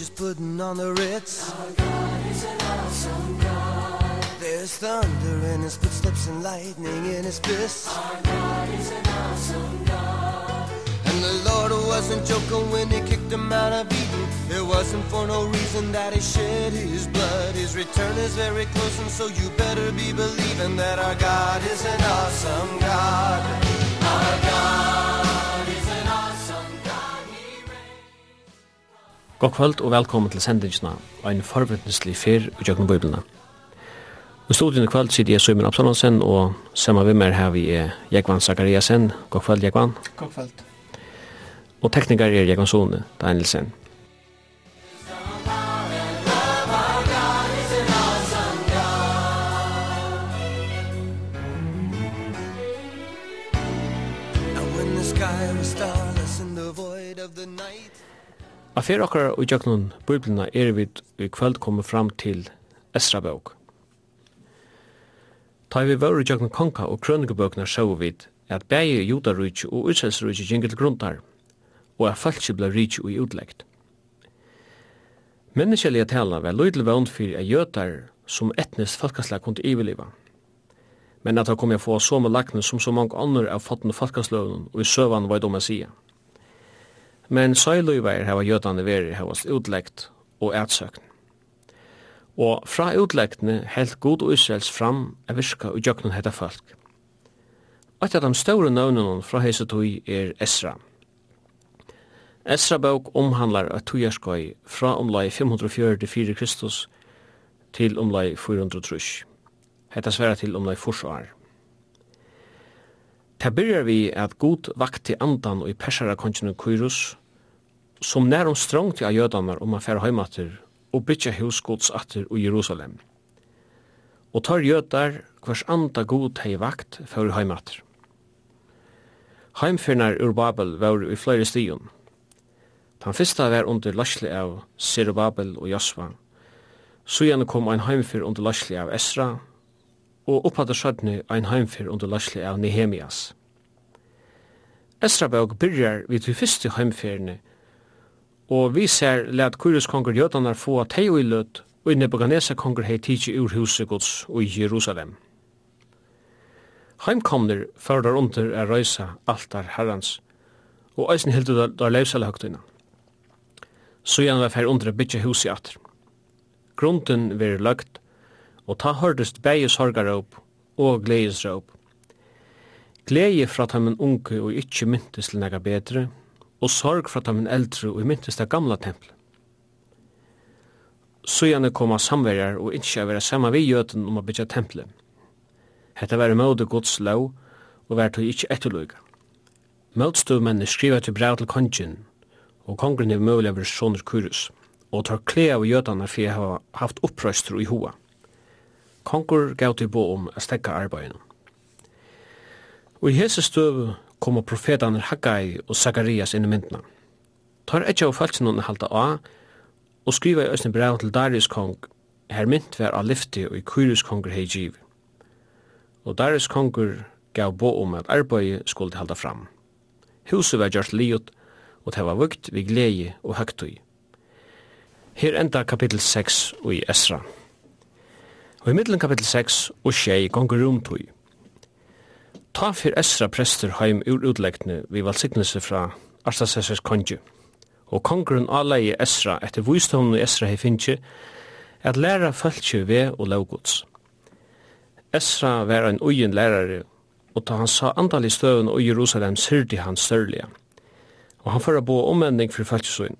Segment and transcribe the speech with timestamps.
[0.00, 1.52] just putting on the Ritz.
[1.52, 4.24] Our God is an awesome God.
[4.40, 9.84] There's thunder in his footsteps and lightning in his fists Our God is an awesome
[9.84, 10.70] God.
[11.04, 14.26] And the Lord wasn't joking when he kicked him out of Eden
[14.58, 17.54] It wasn't for no reason that he shed his blood.
[17.54, 21.84] His return is very close and so you better be believing That our God is
[21.84, 23.40] an awesome God.
[24.00, 24.49] Our God
[29.40, 30.90] God kvöld og velkommen til sendingsna
[31.22, 33.22] og en forventningslig fyr i Jøkken Bibelna.
[34.50, 37.94] I studien i kvöld sitter jeg Søymen Absalonsen og sammen med meg her vi er
[38.12, 39.12] Jekvann Zakariasen.
[39.30, 39.96] God kvöld, Jekvann.
[40.16, 40.60] God kvöld.
[41.82, 43.72] Og teknikar er Jekvann Sone, Danielsen.
[58.80, 62.48] Af fyrir okkar og jöknun biblina er vi i kvöld komu fram til
[62.94, 63.52] Esra bøk.
[65.70, 68.14] Ta vi vore jöknun konka og krønikebøkna sjau vi
[68.48, 71.16] at bægi judarrujtj og utselsrujtj gjengel grundar,
[71.98, 73.66] og at falskje blei rujtj og utleggt.
[75.54, 80.06] Menneskelige tala var løydel vond fyrir at jötar som etnisk falkaslega kundi iveliva.
[81.22, 83.92] Men at ha kom jeg få så med lakne som så mange andre av fattende
[83.94, 85.90] falkasløvnen og i søvan var det om jeg sier.
[87.30, 90.08] Men søyløyveir hava jøtande veri hava utlegt
[90.42, 91.04] og ætsøkn.
[92.40, 96.74] Og fra utlegtene helt god og Israels fram er virka og jøknen hetta folk.
[98.02, 100.72] Eitt av de store nøvnene fra heisetøy er Esra.
[102.48, 106.88] Esra bøk omhandlar at tujarskøy fra omlai 544 Kristus
[107.76, 109.26] til omlai 430.
[109.94, 111.28] Hetta sværa til omlai forsvar.
[113.38, 117.19] Ta byrjar vi at god vakti andan og i persara kongen Kyrus
[118.00, 120.50] som nærum strongt av jødanar om man færre heimater
[120.92, 122.98] og bytja husgods atter i Jerusalem.
[124.32, 127.82] Og tar jødar hvers anda god hei vakt før heimater.
[129.60, 131.90] Heimfyrnar ur Babel var i flere stion.
[133.04, 136.10] Den fyrsta var under lasli av Serubabel og Jasva.
[137.04, 139.40] Sujan kom ein heimfyr under lasli av Esra,
[140.26, 143.34] og opphatter sjødni ein heimfyr under lasli av Nehemias.
[145.02, 147.38] Esra bøk byrjar vid de fyrste heimfyrne
[148.50, 152.82] Og vi ser let Kyrios konger jötanar få tei og i løt, og Nebuchadnezzar konger
[152.88, 155.14] hei tidsi ur huset gods og i Jerusalem.
[157.06, 160.18] Heimkomner førdar under er røysa altar herrans,
[160.98, 162.58] og eisen hildu der leivsala høgtuna.
[164.04, 165.78] Så gjerne var fer under bytja hus i atter.
[166.76, 168.00] Grunden vir løgt,
[168.66, 170.36] og ta hørdest bæge sorgaråp
[170.76, 171.70] og gledesråp.
[173.06, 176.08] Gleie fra tammen unge og ikkje myntes til nega bedre,
[176.60, 179.14] og sorg fra dem eldre og i myntes det gamla templet.
[181.24, 184.88] Søgjane koma samverjar og ikkje vera saman vi jøten om a bytja tempelet.
[185.94, 187.32] Hetta var møte Guds lov
[187.88, 188.96] og var tog ikkje etterløyga.
[189.94, 191.96] Møtstøvmennene skriva til brev til kongen,
[192.64, 194.50] og kongren er møyla over sonur kurus,
[194.92, 197.92] og tar kle av jøtene for jeg har haft opprøster i hoa.
[199.04, 201.18] Kongur gav til bo om a stekka arbeidene.
[203.00, 206.82] Og i hese støv koma profetane Haggai og Sakarias inn i myndna.
[207.66, 209.06] Tar etkja av falsinunne halda a,
[210.06, 211.76] og skriva i Østene brev til Darius kong,
[212.30, 214.76] her mynd vær av lyfti og i Kyrus konger hei giv.
[216.04, 217.04] Og Darius konger
[217.34, 219.46] gav bo om at arbeid skulle halda fram.
[220.30, 221.30] Huset var gjørt liot,
[221.84, 223.78] og det var vukt vi glede og høgtøy.
[225.14, 227.20] Her enda kapittel 6 og i Esra.
[228.60, 231.08] Og i middelen kapittel 6 og 6 gonger romtøy.
[232.54, 235.90] Ta fyr Esra prester heim ur utleggne vi valsignelse fra
[236.24, 237.18] Arstasessers konge.
[237.86, 240.98] Og kongren aleie Esra etter vysdomne Esra hei finnje
[241.82, 243.84] at læra fölkje ve og laugods.
[245.12, 246.82] Esra var ein ugen lærare
[247.34, 250.46] og ta han sa andalig støvun og Jerusalem syrdi han størlige.
[251.38, 253.16] Og han føra bo omvending for fölkjesøyn.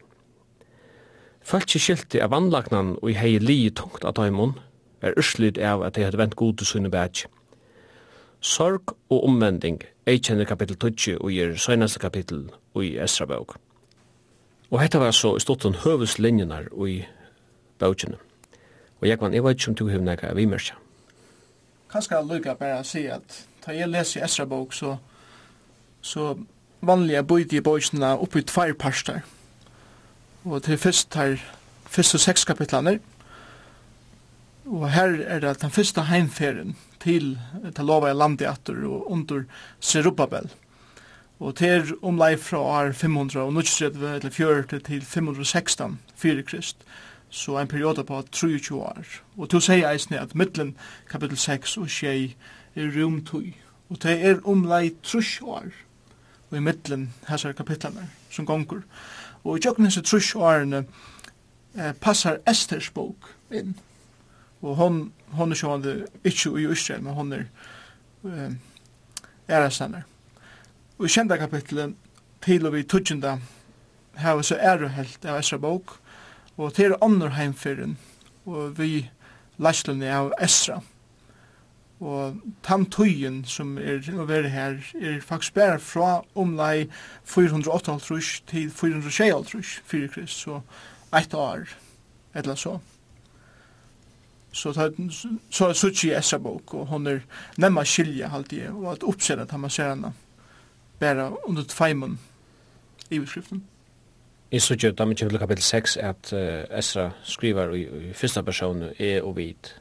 [1.43, 4.59] Fölkje skilti av anlagnan og i hei li tungt av daimun
[5.03, 7.31] er urslid av at de hadde vent god til sunne bætje
[8.41, 13.57] sorg og omvending eikjenner kapittel 20 og gir søgnaste kapittel og i Esra bøk.
[14.71, 16.99] Og hetta var så i storten høveslinjenar og i
[17.79, 18.17] bøkjene.
[19.01, 20.77] Og jeg kan, jeg vet ikke om du har nekka av imerskja.
[21.91, 24.97] Kanskje lukka bare å si at da jeg leser Esra bøk så,
[26.03, 26.35] så
[26.81, 29.25] vanlige bøyde i bøkjene oppi tvær parster.
[30.45, 31.41] Og til fyrst her,
[31.87, 33.01] fyrst og seks kapitlene,
[34.71, 37.39] Og her er det den fyrsta heimferien til
[37.75, 39.45] til lova i landet atter og under
[39.81, 40.51] Serubabel.
[41.41, 46.77] Og til omlai fra år 539 til 40 til 516 fyrir krist,
[47.31, 49.05] så en periode på 23 år.
[49.37, 50.77] Og til seg eisne at middelen
[51.11, 52.37] kapittel 6 og 6
[52.77, 53.23] er rum.
[53.89, 55.71] Og det er omlai trus år
[56.51, 58.83] og i middelen hessar kapitlene som gongur.
[59.45, 60.85] Og i tjøkken hessar trus årene
[61.79, 63.77] eh, passar Esters bok inn.
[64.61, 65.01] Og hon
[65.33, 65.95] hon er sjående,
[66.25, 67.45] inte i Israel, men hon er
[68.25, 68.53] eh,
[69.49, 70.05] ärastannar.
[70.99, 71.95] Og i kjenda kapitlet,
[72.45, 73.39] til og vi tutsjenda,
[74.21, 75.97] her var så æruhelt av Esra bok,
[76.57, 77.97] og til andre heimfyrin,
[78.45, 79.09] og vi
[79.59, 80.81] lastlunni av Esra.
[82.01, 86.89] Og tam tøyen som er involveret her, er faktisk bare fra omlai
[87.25, 87.99] 408
[88.47, 90.61] til 406 fyrir krist, så
[91.13, 91.69] eit år,
[92.35, 92.79] etla så.
[94.53, 97.21] Så tar så så suchi essa bok og hon er
[97.57, 100.13] nemma skilja halti det och att uppsätta att man ser henne
[100.99, 102.19] bara under tvåman
[103.11, 103.63] i beskriften.
[104.51, 108.83] Är så tjuta med kapitel kapittel 6 at uh, Esra skriver i, i første person
[108.99, 109.81] er og vit.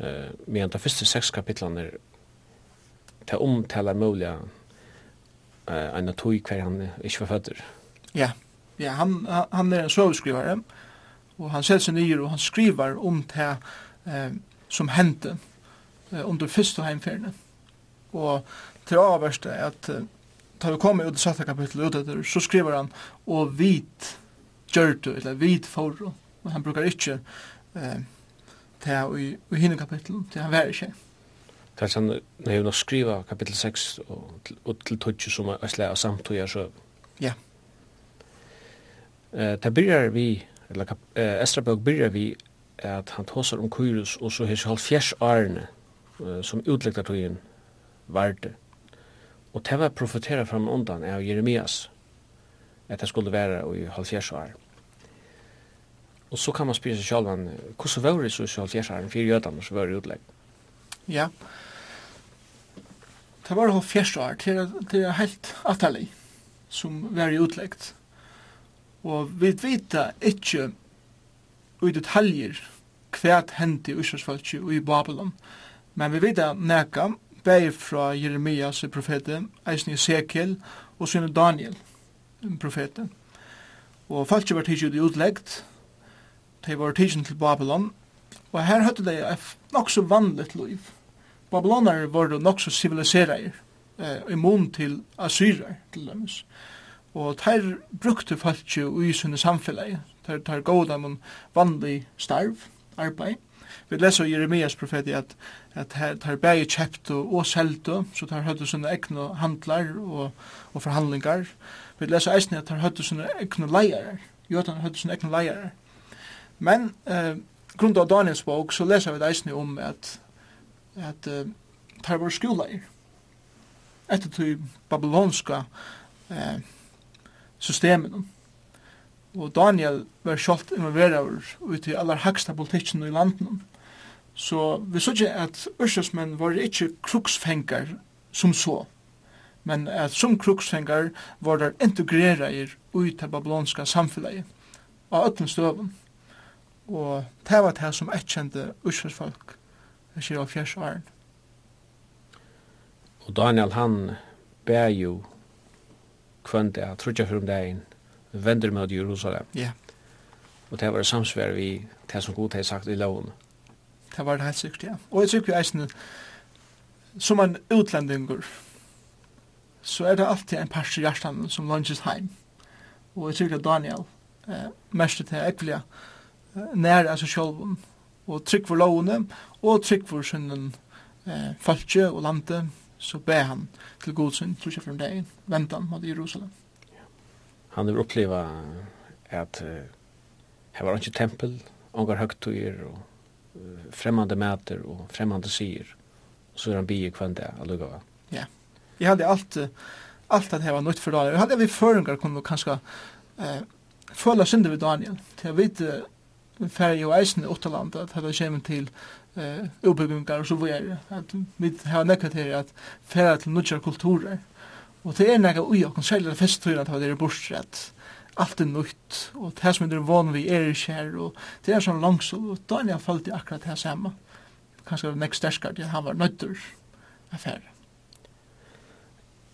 [0.00, 0.06] Uh,
[0.46, 1.90] men de första sex kapitlen är
[3.26, 7.64] ta omtala mulig uh, en av tog hver han ikke var fødder.
[8.14, 8.30] Ja.
[8.78, 10.52] Ja, han han er en sovskrivare.
[10.52, 10.58] Eh
[11.38, 13.50] og han setter seg nyer og han skriver om det
[14.06, 14.34] eh,
[14.72, 15.36] som hendte
[16.12, 17.32] eh, under første heimferdene.
[18.12, 18.44] Og
[18.88, 20.04] til avverste er at eh,
[20.62, 22.90] da vi kommer ut i satte kapittel ut etter, så skriver han
[23.26, 24.12] og vit
[24.72, 26.12] gjørtu, eller vit forro.
[26.42, 27.18] Men han brukar ikke
[27.74, 28.04] eh,
[28.84, 30.92] det i, i hinne kapittel, det han værer ikke.
[31.72, 32.10] Det er sånn,
[32.44, 36.50] når jeg nå skriver kapittel 6 og, og til tøtje som er slæg av samtøyer,
[36.50, 36.66] så...
[37.22, 37.32] Ja.
[39.32, 40.26] Eh, det byrjar vi
[40.72, 42.34] eller äh, Estrabøk byrjar vi
[42.78, 45.66] at han tåsar om Kyrus og så hans halvfjers årene
[46.20, 47.38] äh, som utlegtar tøyen
[48.06, 48.54] varde.
[49.52, 51.90] Og det var profetera fram undan av Jeremias
[52.88, 54.52] at det skulle være i halvfjers år.
[56.30, 59.08] Og så kan man spyrja seg sjálf an, hvordan var det så i halvfjers år,
[59.12, 60.20] fyrir jødene som var utlegg?
[61.08, 61.28] Ja,
[63.48, 64.36] det var halvfjers år,
[64.92, 66.08] det er helt atallig
[66.72, 67.94] som var utleggt.
[69.02, 70.70] Og vi vet ikkje
[71.82, 72.60] i detaljer
[73.12, 75.32] hva hendte i Israelsfalki og i Babylon.
[75.94, 77.10] Men vi vet neka,
[77.44, 80.56] bæg fra Jeremias profeten, eisen i Sekel
[80.98, 81.76] og sinne Daniel
[82.60, 83.10] profeten.
[84.08, 85.64] Og falki var tidsi utleggt,
[86.66, 87.90] de var tidsi til Babylon,
[88.52, 90.78] og her høtte de et nok så vanligt liv.
[91.50, 93.52] Babylonar var nok så civiliserar,
[93.98, 96.44] eh, immun til asyrer, til dømes
[97.14, 99.98] og teir brukte falki i sunne samfelagi.
[100.26, 101.18] tær teir gåda mun
[101.54, 102.56] vanlig starv,
[102.96, 103.36] arbeid.
[103.88, 105.36] Vi leser Jeremias profeti at,
[105.74, 110.30] at teir, teir bægi kjeptu og seldu, så teir høyde sunne egnu handlar og,
[110.74, 111.46] og forhandlingar.
[111.98, 114.20] Vi leser eisne at tær høyde sunne egnu leiarar,
[114.50, 115.72] jötan høyde sunne egnu leiarar.
[116.58, 117.34] Men eh,
[117.76, 120.20] grunn av Daniels bok så leser vi eisne om at,
[120.96, 121.44] at uh,
[122.04, 122.86] teir var skoleir.
[124.12, 124.58] Etter til
[124.92, 125.64] babylonska
[126.30, 126.62] eh,
[127.62, 128.26] systemen.
[129.38, 133.62] Og Daniel var kjolt involverad ut i allar haksta politikken i landen.
[134.34, 137.94] Så vi så ikke at Ørsjøsmenn var ikke kruksfengar
[138.32, 138.84] som så,
[139.64, 141.10] men at som kruksfengar
[141.40, 144.44] var der integreret ut til babylonska samfunnet
[145.12, 145.92] av ötlun støven.
[146.88, 149.56] Og det var det som etkjente Ørsjøsfolk
[150.16, 151.04] i 24 åren.
[153.26, 154.16] Og Daniel han
[154.66, 155.20] ber jo
[156.44, 157.82] kvönd er trutja fyrir om dagen,
[158.32, 159.46] vender mot Jerusalem.
[159.54, 159.60] Ja.
[159.60, 159.72] Yeah.
[160.72, 163.30] Og det var samsvær vi det som god har sagt i loven.
[164.16, 164.94] Det var det helt sikkert, ja.
[165.10, 165.90] Og jeg tykker eisen,
[167.18, 168.44] som en utlendingur,
[169.82, 172.30] så er det alltid en pers i hjertan som lunches heim.
[173.14, 174.04] Og jeg tykker Daniel,
[174.48, 175.80] eh, mest til ekvelia,
[176.74, 177.78] nær altså sjolvun,
[178.26, 179.26] og trygg for lovene,
[179.62, 180.74] og trygg for synden
[181.26, 182.68] eh, falskje og lande
[183.02, 183.68] så ber han
[184.04, 184.56] til Gud sin
[184.86, 186.50] en dag, dagen, väntan mot Jerusalem.
[187.68, 188.62] Han har uppleva
[189.30, 189.82] att uh,
[190.72, 192.98] her var inte tempel, ångar högt og er och
[193.56, 195.96] uh, främmande mäter och främmande syr.
[196.54, 198.00] Så är han bi kvann det, allugga va?
[198.28, 198.44] Ja.
[198.98, 199.56] Jag hade allt,
[200.26, 201.32] allt det här var nytt för Daniel.
[201.32, 203.62] Jag hade vi förungar kunde kanske uh,
[204.12, 205.16] följa synder vid Daniel.
[205.42, 205.80] Jag vet
[206.68, 208.88] fer jo eisen åttalanda, at det kommer til
[209.36, 210.98] eh, ubyggingar og så videre.
[211.10, 212.72] At vi har nekka til at
[213.04, 214.38] færa til nudjar kulturer.
[215.04, 217.92] Og det er nekka ui okken, særlig det festtøyna at det er bortstrett.
[218.40, 221.84] Alt er nytt, og det som er vann vi er i kjær, og det er
[221.84, 224.14] sånn langså, og da er jeg falt i akkurat det samme.
[224.86, 226.56] Kanskje det var nekst sterskart, ja, han var nøytter
[227.32, 227.68] affære.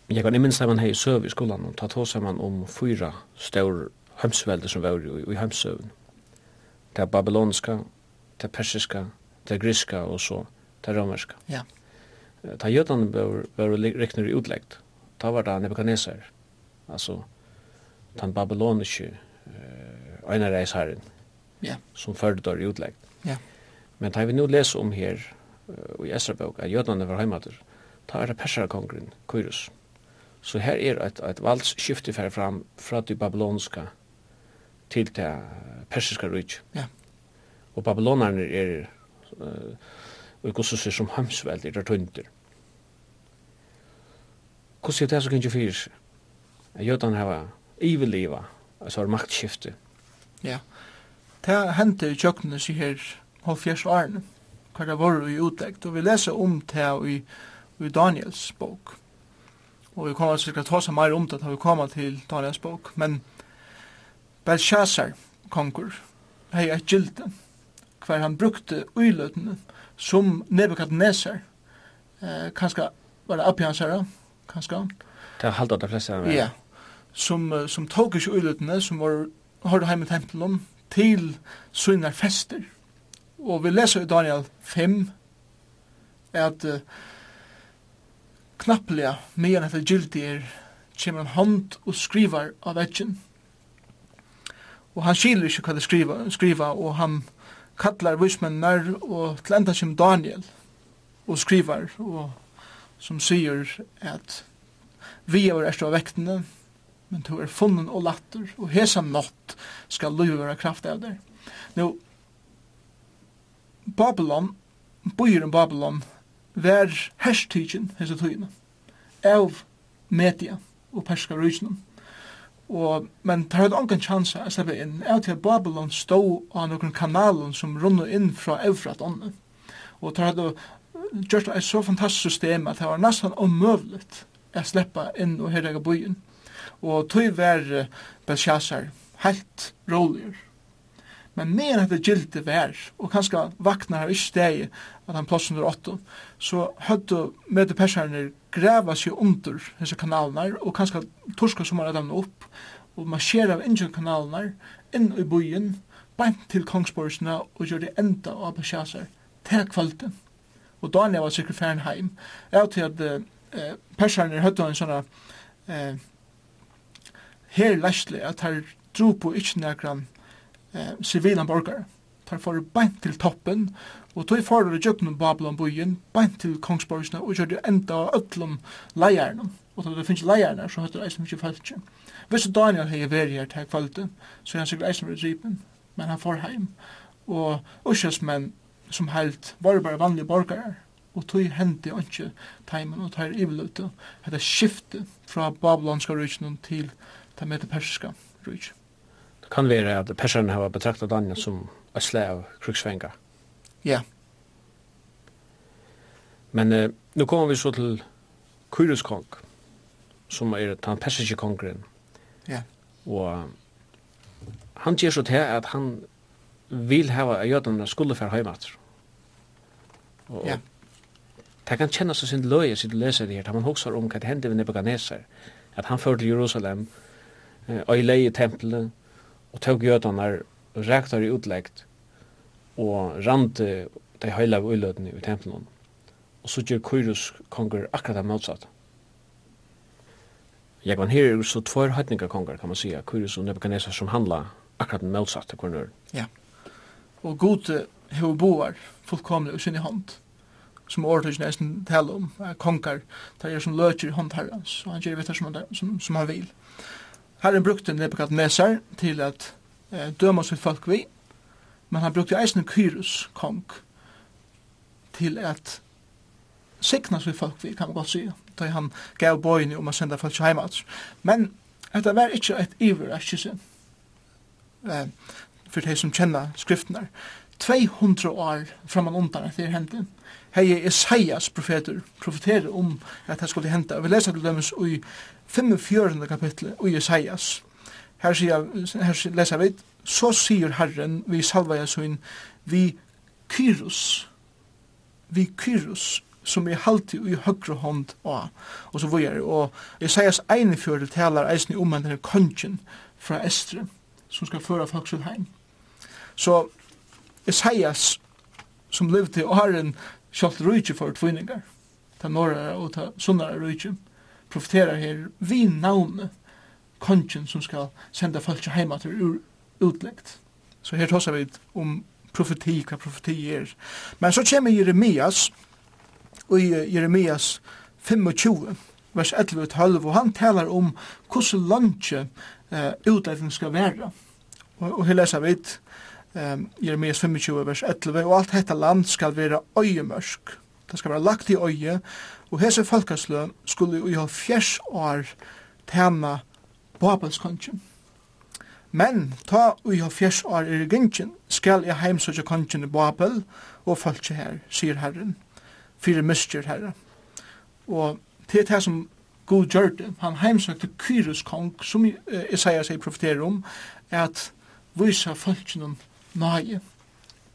[0.09, 3.11] Jeg kan minst at man hei søv i skolan, og ta tå saman om fyra
[3.37, 3.89] stør
[4.23, 5.91] hømsvelder som var i, i hømsøvn
[6.99, 7.79] det babyloniska,
[8.37, 9.07] det persiska,
[9.45, 10.47] det griska og så
[10.81, 11.35] det romerska.
[11.47, 11.63] Ja.
[12.59, 14.79] Ta jötan bör bör räknar utläggt.
[15.19, 16.31] Ta var det Nebukadnesar.
[16.87, 17.25] Alltså
[18.21, 19.05] den babyloniske
[19.47, 21.01] eh einar reisherren.
[21.61, 21.75] Ja.
[21.95, 23.07] Som förde då utläggt.
[23.23, 23.37] Ja.
[23.99, 25.33] Men ta vi nu läser om här
[26.05, 27.63] i Esra bok att jötan var heimater.
[28.07, 29.71] Ta er det perserkongren Kyrus.
[30.43, 33.89] Så här är ett ett valsskifte fram från det babyloniska
[34.91, 35.31] til det
[35.91, 36.63] persiska rujt.
[36.75, 36.85] Ja.
[37.75, 38.87] Og babylonerne er
[39.39, 39.75] uh,
[40.43, 42.29] og gossus er som hamsveld er tøyndir.
[44.81, 45.93] Hvordan er det som kan fyrir seg?
[46.79, 47.49] Jødene har
[47.81, 48.45] iveliva,
[48.81, 49.75] altså har maktskifte.
[50.45, 50.59] Ja.
[51.47, 53.03] Det hendte i kjøkkenet seg her
[53.47, 54.23] halvfjers årene,
[54.77, 57.17] hva det var i utleggt, og vi leser om det i,
[57.83, 58.95] i Daniels bok.
[59.97, 62.63] Og vi kommer til å ta seg mer om det da vi kommer til Daniels
[62.63, 63.21] bok, men
[64.49, 65.11] Belshazzar,
[65.53, 65.93] konkur,
[66.57, 67.27] hei eit gilde,
[68.07, 69.59] hver han brukte uiløtene
[70.01, 71.43] som Nebuchadnezzar,
[72.23, 72.89] eh, kanska
[73.29, 73.99] var det Apiansara,
[74.49, 74.87] kanska.
[75.41, 76.15] Det er halda de flesta.
[76.15, 76.49] Ja, yeah.
[77.13, 79.27] som, som tog ikke uiløtene, som var
[79.69, 81.37] hørte heim i tempelen, til
[81.73, 82.65] sunnar fester.
[83.39, 85.11] Og vi leser i Daniel 5,
[86.33, 86.81] at uh,
[88.59, 90.43] knapplega, medan etter gildi er,
[91.05, 93.19] kommer en hånd og skriver av veggen,
[94.99, 97.21] og han skiler ikke hva det skriva, skriva og han
[97.79, 100.43] kallar vismennar og til enda som Daniel
[101.29, 102.33] og skrivar og
[102.99, 103.63] som sier
[104.03, 104.43] at
[105.31, 106.41] vi er erst av vektene
[107.09, 109.55] men du er funnen og latter og hesam natt
[109.87, 111.19] skal løy være kraft av der
[111.79, 111.93] Nå
[113.87, 114.57] Babylon
[115.15, 116.03] byren Babylon
[116.59, 116.91] vær
[117.23, 118.51] herstidgen hese tøyene
[119.23, 119.63] av
[120.11, 120.59] media
[120.91, 121.79] og perska rysnum
[122.69, 124.99] Og, men det hadde ongan chansa å slippe inn.
[125.07, 126.21] Jeg til Babylon stó
[126.53, 129.33] av noen kanalen som runde inn fra Eufrat ånden.
[130.01, 130.51] Og det hadde
[131.33, 134.25] gjort et så fantastisk system at det var nesten omøvligt
[134.57, 136.19] å slippe inn og herrega byen.
[136.85, 137.65] Og tøy var
[138.29, 138.91] Belshazzar
[139.25, 140.35] helt rolig.
[141.39, 144.63] Men mer at det gildi vær, og kanskje vaknar av ikke steg
[145.07, 145.95] at han plås under åtto,
[146.43, 151.05] så høyde møte perserne greva seg under disse kanalene, og kanskje
[151.39, 152.49] torska som har dem opp,
[152.99, 154.57] og marsjera av ingen kanalene
[154.97, 155.77] inn i byen,
[156.19, 159.07] bænt til kongsborgsna, og gjør det enda av Bashasar
[159.47, 160.17] til kvalten.
[160.83, 162.11] Og Daniel var sikkert færen heim.
[162.53, 164.95] Jeg til at eh, perserne høyde en sånn
[165.71, 166.03] eh,
[167.55, 168.63] her læsle at her
[168.99, 170.07] dro på ikke nekran
[170.75, 171.85] eh, sivila borgare.
[172.27, 173.71] Tar for beint til toppen,
[174.15, 178.59] og tog for det jøkken Babylon byen, beint til kongsborgsene, og kjørte enda av ötlom
[178.95, 179.49] leierne.
[179.77, 181.77] Og da det finnes leierne, så høytter eisen mykje falskje.
[182.29, 184.11] Hvis Daniel hei veri her til kvalitet,
[184.45, 185.61] så er han sikkert eisen veri dripen,
[185.97, 186.69] men han får heim.
[187.27, 188.53] Og uskjelsmenn
[188.91, 190.75] som heilt var bare vanlige borgare,
[191.15, 192.31] og tog hendi ikke
[192.67, 193.91] teimen og tar ivelute.
[194.27, 196.91] Hette skiftet fra babylonska rujtjen til
[197.39, 198.13] det persiska
[198.47, 198.78] rujtjen.
[199.49, 203.15] Det kan være at perserne har betraktet Daniel som et slag av krigsfengar.
[203.85, 204.01] Ja.
[206.53, 208.03] Men eh, nu kommer vi så til
[208.77, 209.25] Kyrus kong,
[210.29, 211.81] som er den persiske kongren.
[212.49, 212.61] Ja.
[213.07, 213.49] Og
[214.75, 216.05] han gjør så til at han
[216.69, 218.77] vil hava at jødene skulle fære heimater.
[220.29, 220.59] Og, ja.
[221.69, 224.49] Det kan kjennes sin løye sitt leser her, da man hokser om hva det hendte
[224.49, 225.25] ved Nebuchadnezzar,
[225.77, 226.89] at han førte til Jerusalem,
[227.87, 228.91] og i leie tempelet,
[229.59, 230.43] og tog jødanar
[230.77, 231.83] og rektar i utleggt
[232.79, 233.89] og rante
[234.23, 235.67] de heila ulødene i tempelen.
[236.43, 238.69] Og så gjør Kyrus konger akkurat det motsatt.
[240.87, 244.45] Jeg kan her så tvær høytninga konger, kan man sija, Kyrus og Nebuchadnezzar som handla
[244.79, 245.91] akkurat det motsatt til kvarnør.
[246.15, 246.29] Ja.
[247.23, 250.21] Og gode hever boar fullkomlig i sin i hånd
[250.89, 253.03] som ordet nesten taler om, konger,
[253.43, 256.29] der er som løter i hånd herrens, og han gjør det som, som, som han
[256.29, 256.47] vil.
[257.43, 259.55] Herren brukte Nebuchadnezzar til at
[259.93, 261.05] eh, døma sitt folk vi,
[261.91, 263.65] men han brukte eisen Kyrus, kong,
[265.13, 265.81] til at
[266.81, 268.29] signa sitt folk vi, kan man godt si,
[268.59, 270.83] da han gav bøyni om å senda folk til heimat.
[271.23, 271.53] Men
[271.93, 273.61] dette var ikke et iver, ikke sin,
[274.91, 275.07] eh,
[275.71, 277.07] for de som kjenner skriftene.
[277.59, 279.95] 200 år framan undan at det er hendt.
[280.55, 284.01] Hei Esaias profeter profeterer om at det skulle henda.
[284.01, 285.01] Vi leser til dømes i
[285.49, 286.27] 45.
[286.29, 287.65] kapitlet i Jesajas.
[288.19, 288.65] Her sier,
[289.03, 289.73] her leser vi,
[290.05, 292.19] så sier Herren vi salva Jesuin,
[292.65, 292.97] vi
[293.49, 294.29] kyrus,
[295.29, 298.49] vi kyrus, som er halvtid i høyre hånd og,
[298.93, 302.81] og så vore og Jesajas egne fjörde talar eisen i omvendt denne kongen
[303.19, 303.87] fra Estre,
[304.29, 305.47] som skal føre folk til heim.
[306.37, 306.69] Så
[307.47, 308.21] Jesajas,
[308.91, 309.95] som levde i åren,
[310.33, 311.61] kjalt rujtje for tvinningar,
[312.21, 313.95] ta norra og ta sunnara rujtje,
[314.51, 316.31] profeterar her vi navnet
[316.99, 319.39] kongen som skal senda folk til heima til
[319.81, 320.39] utlegt.
[320.83, 323.67] Så her tåsar vi om profeti, hva profeti er.
[324.21, 325.51] Men så kommer Jeremias,
[326.49, 327.61] og i Jeremias
[327.99, 328.77] 25,
[329.15, 330.95] vers 11 og 12, og han talar om
[331.33, 332.27] hvordan landje
[332.73, 334.11] uh, utlegging skal være.
[334.79, 335.57] Og, og her leser vi
[336.35, 340.59] um, Jeremias 25, vers 11, og alt dette land skal være øyemørsk.
[340.91, 342.01] Det skal være lagt i øye,
[342.51, 345.25] Og hese folkaslø skulle jo halv fjers år
[345.87, 346.39] tema
[347.01, 347.83] Babelskongen.
[348.93, 353.43] Men ta ui ha fjers år er gyngen, skal jeg heimsøkje kongen i Babel
[353.85, 355.37] og folket her, sier Herren,
[355.99, 356.93] fyrir mistjer herre.
[357.89, 359.09] Og til det som
[359.47, 362.05] God gjør det, han heimsøkte Kyrus kong, som
[362.53, 363.65] Isaiah sier profeterer om,
[364.11, 364.53] at
[364.95, 365.97] vysa falkje noen
[366.35, 366.81] nage.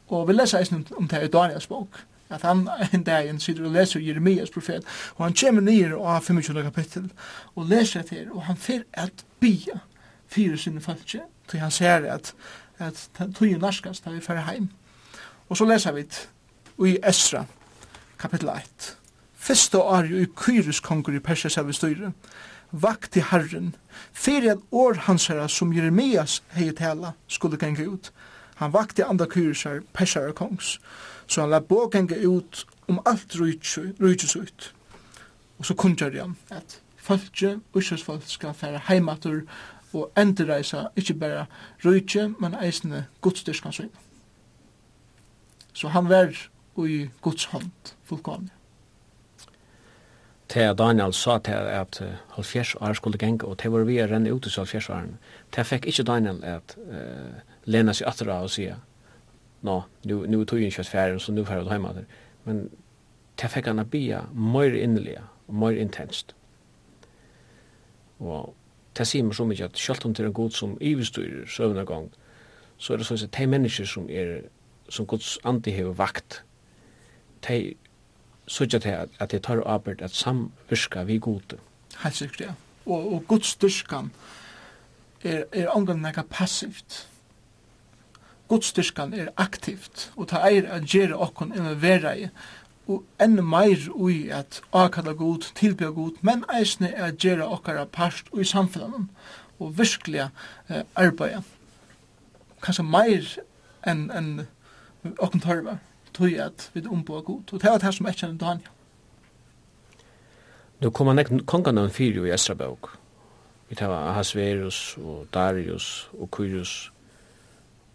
[0.08, 3.64] Og vi leser eisen om det i Daniels bok at han en dag en sitter
[3.64, 4.84] og leser Jeremias profet,
[5.16, 7.10] og han kommer ned og har 25 kapittel,
[7.54, 9.80] og leser det her, og han fer at bia
[10.28, 12.34] fyrir sinne falskje, til han ser at,
[12.78, 14.70] at tøyen narskast da vi fer heim.
[15.48, 16.06] Og så leser vi
[16.88, 17.44] i Esra,
[18.18, 18.96] kapittel 1.
[19.44, 22.12] Fyrste ari i Kyrus kongur i Persia selv styre,
[22.72, 23.74] vakt Herren,
[24.12, 28.10] fyrir at år hans herra som Jeremias hei tala skulle ganga ut.
[28.56, 30.80] Han vakti andra Kyrisar, Persia kongs,
[31.26, 34.74] Så han la bågenge ut om alt rujtjusut.
[35.58, 39.42] Og så kunngjør han at folkje, ursjøsfolk skal fære heimater
[39.94, 41.46] og endreisa ikkje berre
[41.84, 43.90] rujtje, men eisne godstyrskan sin.
[45.74, 46.34] Så han var
[46.78, 48.50] i Guds hånd fullkomne.
[50.48, 52.02] Til Daniel sa til at
[52.34, 55.16] halvfjers år skulle genge, og til var vi renne ut til halvfjers åren,
[55.52, 58.76] til fikk ikkje Daniel at uh, lena seg atra og sige,
[59.64, 62.04] nå, nu, nu tog ju inte färgen så nu får jeg hjemme der.
[62.44, 62.70] Men
[63.40, 66.34] det fikk han å bia mer innerliga, mer intenst.
[68.20, 68.52] Og
[68.96, 71.86] det sier meg så mye at selv om det er en god som ivestyrer søvnene
[71.88, 72.10] gang,
[72.78, 74.44] så er det sånn at de mennesker som er
[74.92, 76.42] som Guds andi hever vakt,
[77.48, 77.74] de
[78.46, 81.58] sørger til at de tar arbeid at samvirka vi gode.
[82.02, 82.52] Helt sikkert, ja.
[82.86, 84.10] Og, og Guds styrkan
[85.24, 87.06] er, er omgang nekka passivt
[88.54, 92.28] godstyrkan er aktivt, og ta eir at gjere okkon involvera i,
[92.86, 97.86] og enn meir ui at akada god, tilbya god, men eisne er at gjere okkara
[97.90, 99.08] parst ui samfunnan,
[99.58, 100.28] og virkelig
[100.68, 101.42] eh, arbeida.
[102.62, 103.32] Kanskje meir
[103.86, 104.30] enn en,
[105.18, 105.78] okkon tørva,
[106.14, 108.70] tog at vi omboa god, og det var det som er kjenne Daniel.
[110.82, 112.92] Nu han ekki kongan av fyrir i Esrabøk.
[113.68, 116.93] Vi tar Ahasverus og Darius og Kyrius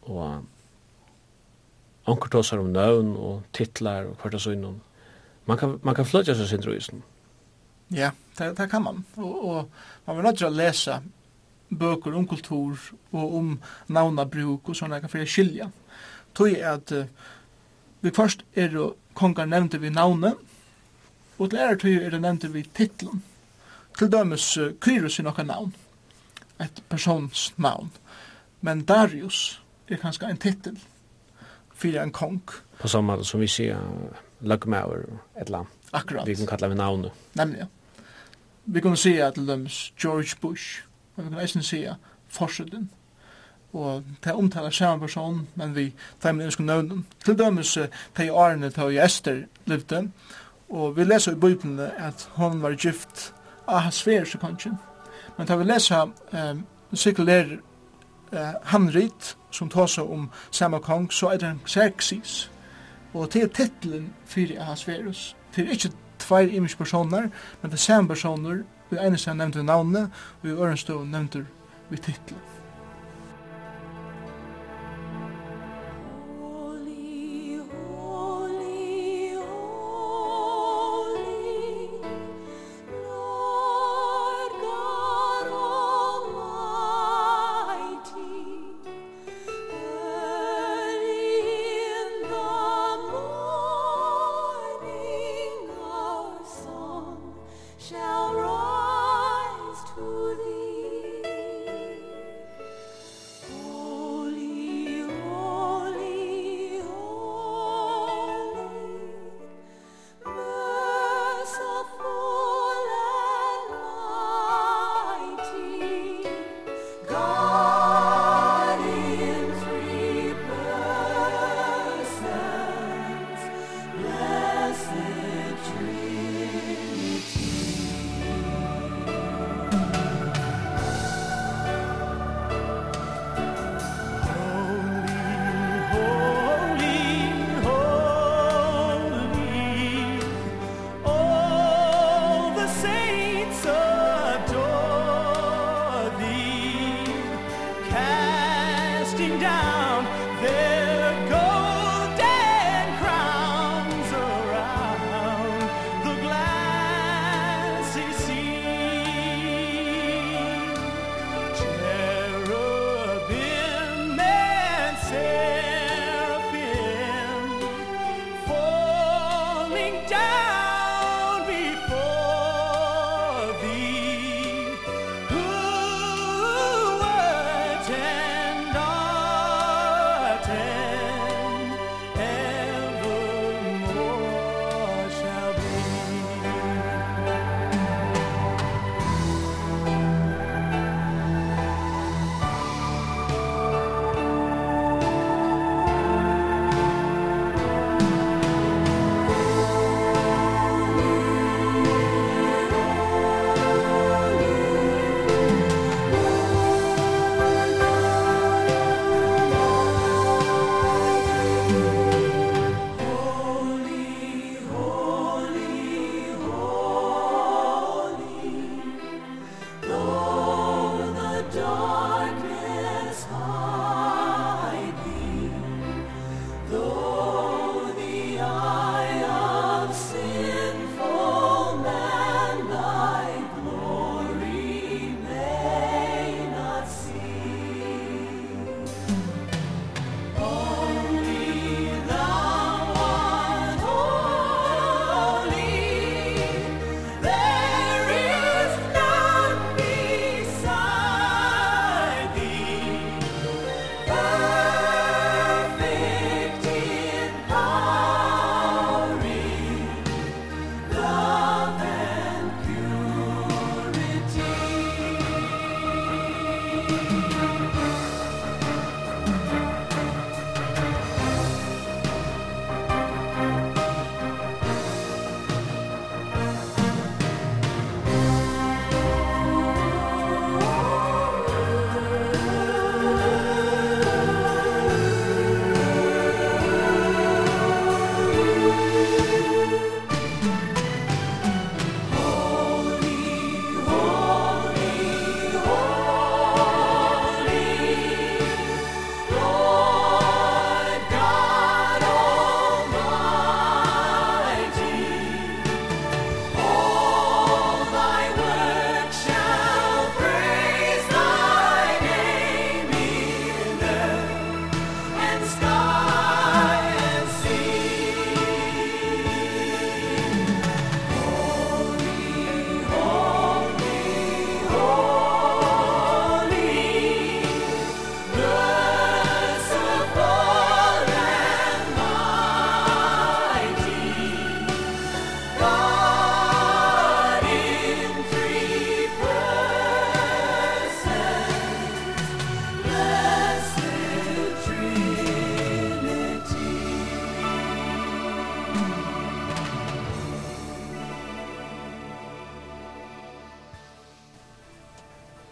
[0.10, 0.46] og
[2.10, 4.80] onkur tåsar om nøvn og titlar og hvert så innom.
[5.46, 7.04] Man kan, man kan fløtja seg sin drøysen.
[7.94, 9.06] Ja, det, det kan man.
[9.18, 9.70] Og, og
[10.06, 11.00] man vil nødt til å lese
[11.70, 12.78] bøker om kultur
[13.12, 13.52] og om
[13.88, 15.70] navnabruk og sånne kan fyrir skilja.
[16.38, 17.06] Tøy er at uh,
[18.02, 20.38] vi først er det kongar nevnte vi navnet,
[21.38, 23.24] og til ære tøy er det nevnte vi titlen.
[23.98, 25.74] Til dømes uh, Kyrus er nokka navn,
[26.62, 27.92] et persons navn.
[28.62, 29.62] Men Darius,
[29.94, 30.80] er kanskje en titel
[31.74, 32.42] for en kong.
[32.80, 35.06] På samme måte som vi sier uh, Lugmauer
[35.42, 35.68] ett land.
[35.92, 36.28] Akkurat.
[36.28, 37.66] Vi kan kalla vi Nemlig, ja.
[38.66, 40.84] Vi kan se att Lums George Bush.
[41.16, 41.96] Men vi kan nästan se
[42.28, 42.90] Forseden.
[43.74, 47.06] Og det omtaler samme person, men vi tar med ønske nøvnen.
[47.26, 47.78] Til dømes
[48.16, 50.12] til i årene til i Ester levde.
[50.70, 53.34] Og vi leser i Bibelen at hon var gift
[53.68, 54.72] av hans sverse kanskje.
[55.38, 57.60] Men da vi leser um, sekulære
[58.32, 62.52] eh, handrit som tar seg om samme kong, så er det en Xerxes.
[63.14, 65.36] Og til er titlen fyrir Ahasverus.
[65.56, 67.30] Det er ikke tvær imisk personer,
[67.62, 70.10] men det er samme personer, vi eneste nevnte navnet,
[70.42, 71.46] og i ørenstå nevnte
[71.90, 72.59] vi titlen.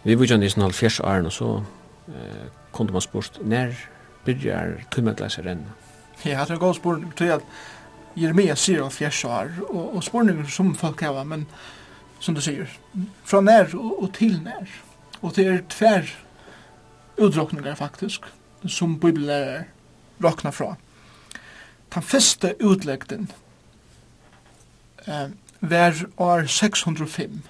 [0.08, 1.46] Vi var jo nesten halvfjers åren, og så
[2.08, 3.74] eh, kunne man spørst, når
[4.24, 5.66] byrjar tøymegleser renn?
[6.24, 7.44] Ja, det er godt spør, til at
[8.16, 11.44] Jeremia sier halvfjers år, og, og spørninger som folk hava, men
[12.24, 12.72] som du sier,
[13.28, 14.72] fra nær og, og til nær.
[15.20, 16.08] Og det er tver
[17.18, 18.24] utdrukningar faktisk,
[18.64, 19.68] som bibellærer
[20.24, 20.70] råkna fra.
[21.94, 23.28] Den første utlegden
[25.04, 25.28] eh,
[25.60, 27.42] var år 605,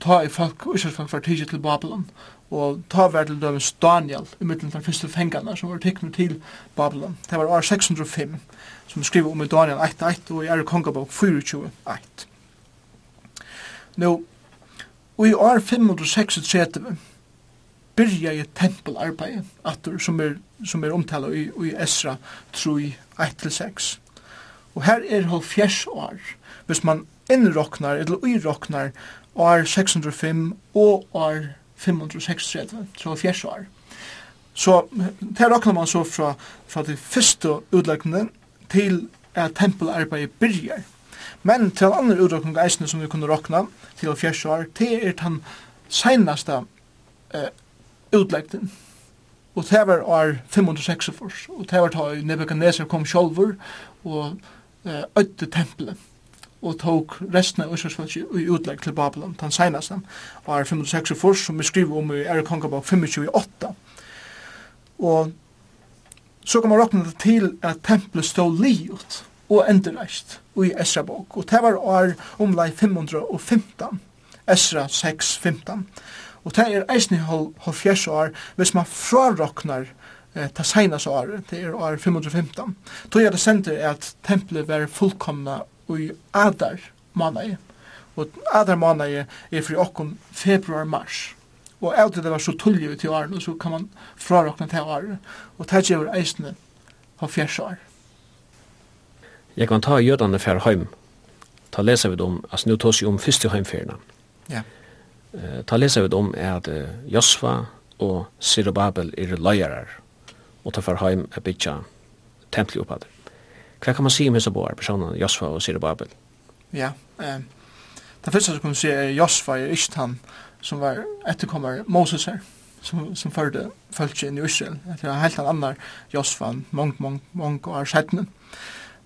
[0.00, 2.06] ta i folk, Israels var tidsi til Babylon,
[2.50, 6.36] og ta var til dømes Daniel, i middelen av første fengene, som var tikkene til
[6.76, 7.16] Babylon.
[7.30, 8.36] Det var år 605,
[8.88, 12.28] som skriver om i Daniel 1.1, og i Ære Kongabok 24.1.
[13.96, 14.12] Nå,
[15.16, 16.96] og i år 536,
[17.96, 22.16] byrja i tempelarbeid, atur, som er, som er omtala i, i Esra
[22.52, 23.98] 3, 1-6.
[24.74, 26.18] Og her er halvfjers år,
[26.66, 28.90] hvis man innroknar, eller uiroknar,
[29.34, 31.34] år 605 og år
[31.76, 33.64] 536, så fjers år.
[34.54, 34.82] Så
[35.20, 36.34] det råkner man så fra,
[36.68, 38.28] fra de første utleggene
[38.70, 40.82] til at tempelarbeidet byrjar.
[41.42, 43.64] Men til andre utleggene eisene som vi kunne råkna
[43.98, 45.42] til fjers år, det er den
[45.88, 46.60] senaste
[47.34, 47.50] eh,
[48.12, 48.70] utleggene.
[49.54, 53.54] Og det var år 546, og det var da Nebuchadnezzar kom sjolver
[54.04, 54.36] og
[54.86, 55.96] eh, ødde tempelet
[56.64, 60.00] og tok resten av Øslandsfolk i utlegg til Babylon, den seneste,
[60.46, 63.74] var 506 546, som vi skriver om i Ære Kongabok 528.
[64.98, 65.32] Og
[66.44, 71.36] så kan man råkne det til at tempelet stod liot og endreist i Esra bok,
[71.36, 74.00] og det var år omlai 515,
[74.48, 75.84] Esra 6.15.
[76.44, 79.86] Og det er eisen i fjers år, hvis man fraroknar
[80.34, 82.76] eh, ta seinas år, det er år 515.
[83.08, 86.80] Då er det sender at tempelet var fullkomna i Adar
[87.12, 87.56] måneder.
[88.16, 91.34] Og Adar måneder er fri okkom februar-mars.
[91.84, 94.80] Og av det var så tullig ut i åren, og så kan man frarokna til
[94.80, 95.18] åren.
[95.58, 96.54] Og det gjør eisene
[97.20, 97.76] på fjers år.
[99.56, 100.88] Jeg kan ta jødane fra heim.
[101.70, 103.98] Ta leser vi om, altså nu tås jo om fyrste heimferdene.
[104.50, 104.62] Ja.
[105.66, 107.66] Ta leser vi om at uh, Josva
[107.98, 109.98] og Sirobabel er løyarar,
[110.64, 111.80] og ta fer heim er bytja
[112.54, 113.13] templi oppader.
[113.84, 116.08] Hva kan man si om disse boar, personene, Josfa og Sirubabel?
[116.72, 117.42] Ja, eh,
[118.24, 120.18] det første som kan si er Josfa er ikke han
[120.64, 122.38] som var etterkommer Moses her,
[122.80, 124.78] som, som førte følte inn i Israel.
[124.88, 125.82] Det er helt en annen
[126.14, 128.30] Josfa, mange, mange, mange år siden.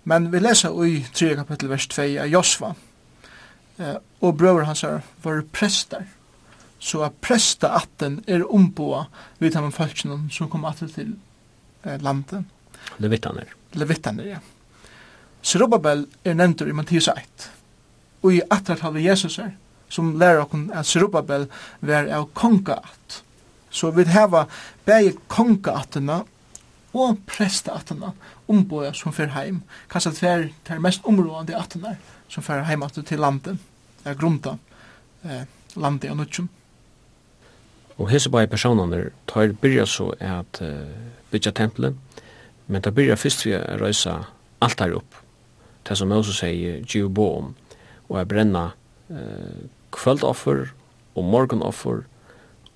[0.09, 2.71] Men vi leser i 3 kapittel vers 2 av Josfa,
[3.83, 6.07] eh, og brøver hans her var prester,
[6.79, 9.09] så at prestaatten er omboa
[9.43, 11.17] vid de folkene som kom atter til
[11.83, 12.47] eh, landet.
[13.03, 13.51] Levittaner.
[13.75, 14.38] Levittaner, ja.
[15.49, 17.47] Zerubbabel er nevntur i Mattias 1.
[18.21, 19.55] Og i attertal vi Jesus er,
[19.89, 21.47] som lærer okkur at Zerubbabel
[21.81, 23.23] var av kongaat.
[23.71, 24.45] Så vi hava
[24.85, 26.19] begge kongaatene
[26.93, 28.11] og prestaatene
[28.49, 29.63] omboja som fer heim.
[29.89, 31.95] Kanskje det er det mest områdende atene
[32.29, 33.57] som fer heim til landet,
[34.05, 34.59] er grunta
[35.25, 36.51] eh, landet og nutjum.
[37.97, 40.85] Og hese bare personene tar byrja så at uh,
[41.33, 41.97] bytja tempelen,
[42.67, 44.21] men tar byrja fyrst vi røysa
[44.61, 45.25] alt her opp
[45.88, 47.55] det som Moses sier, Gio bo om,
[48.09, 48.64] og er brenna
[49.11, 50.68] eh, kvöldoffer
[51.14, 52.05] og morgenoffer,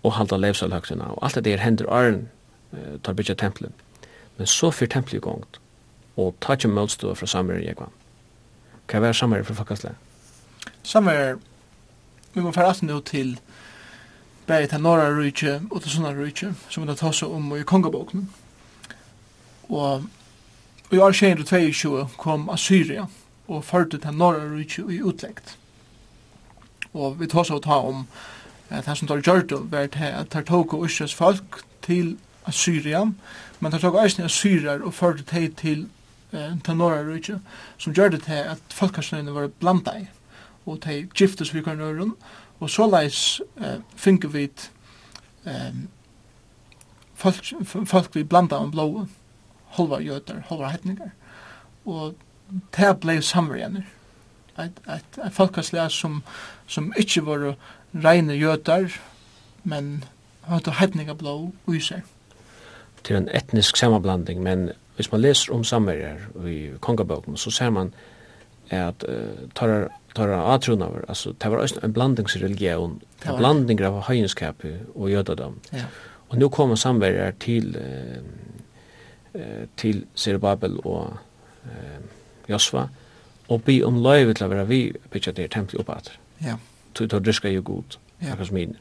[0.03, 1.13] og halda levsalhøgtina.
[1.15, 2.29] Og alt det der hender arn
[2.73, 3.73] eh, tar bytja tempelet.
[4.39, 5.61] Men så fyr tempelet i gongt,
[6.17, 7.95] og tar ikke møllstå fra samverden jeg kvann.
[8.91, 9.95] Hva er samverden for folkasle?
[10.83, 11.41] Samverden,
[12.35, 13.37] vi må fære alt nå til
[14.47, 18.31] bæg til norra rujtje og til sunna rujtje, som vi da ta om i kongaboknen.
[19.69, 20.05] Og
[20.93, 23.07] I år 22 kom Assyria
[23.49, 25.55] og førte til norra rydtje i utleggt.
[26.93, 28.03] Og vi tås av ta om
[28.69, 33.07] at han som tar gjørt var til at tar tok og Israels folk til Assyria,
[33.61, 35.87] men tar tok eisen Assyrier og førte til til
[36.33, 37.39] eh, til norra rydtje,
[37.79, 40.07] som gjør det til at folkastløyene var blanda i,
[40.67, 42.11] og til giftes vi kan gjøre
[42.61, 44.45] og så leis eh, finner vi
[45.47, 45.75] eh,
[47.15, 47.53] folk,
[47.87, 49.09] folk vi blanda om blået
[49.77, 51.13] halva jøter, halva hetningar.
[51.87, 52.15] Og
[52.77, 53.87] det blei samverjener.
[54.61, 56.21] Et, et, et folkaslag som,
[56.69, 57.47] som ikkje var
[58.05, 58.93] reine jøter,
[59.65, 60.05] men
[60.49, 62.03] hadde hetningar blå uiser.
[63.03, 67.95] Til en etnisk samablanding, men hvis man leser om samverjar i kongabøkken, så ser man
[68.73, 74.65] at uh, tar tar atrun over alltså det var en blandingsreligion en blandning av hedenskap
[74.95, 75.85] och judendom ja.
[76.29, 78.23] och nu kommer samverjar till uh,
[79.35, 81.17] eh, til Zerubabel og
[81.67, 82.01] eh,
[82.51, 82.87] Josva
[83.49, 86.19] og be om løyve til å være vi bytja det tempel oppa atter.
[86.43, 86.57] Ja.
[86.95, 88.33] til å dryska jo god, ja.
[88.33, 88.73] akkurat min.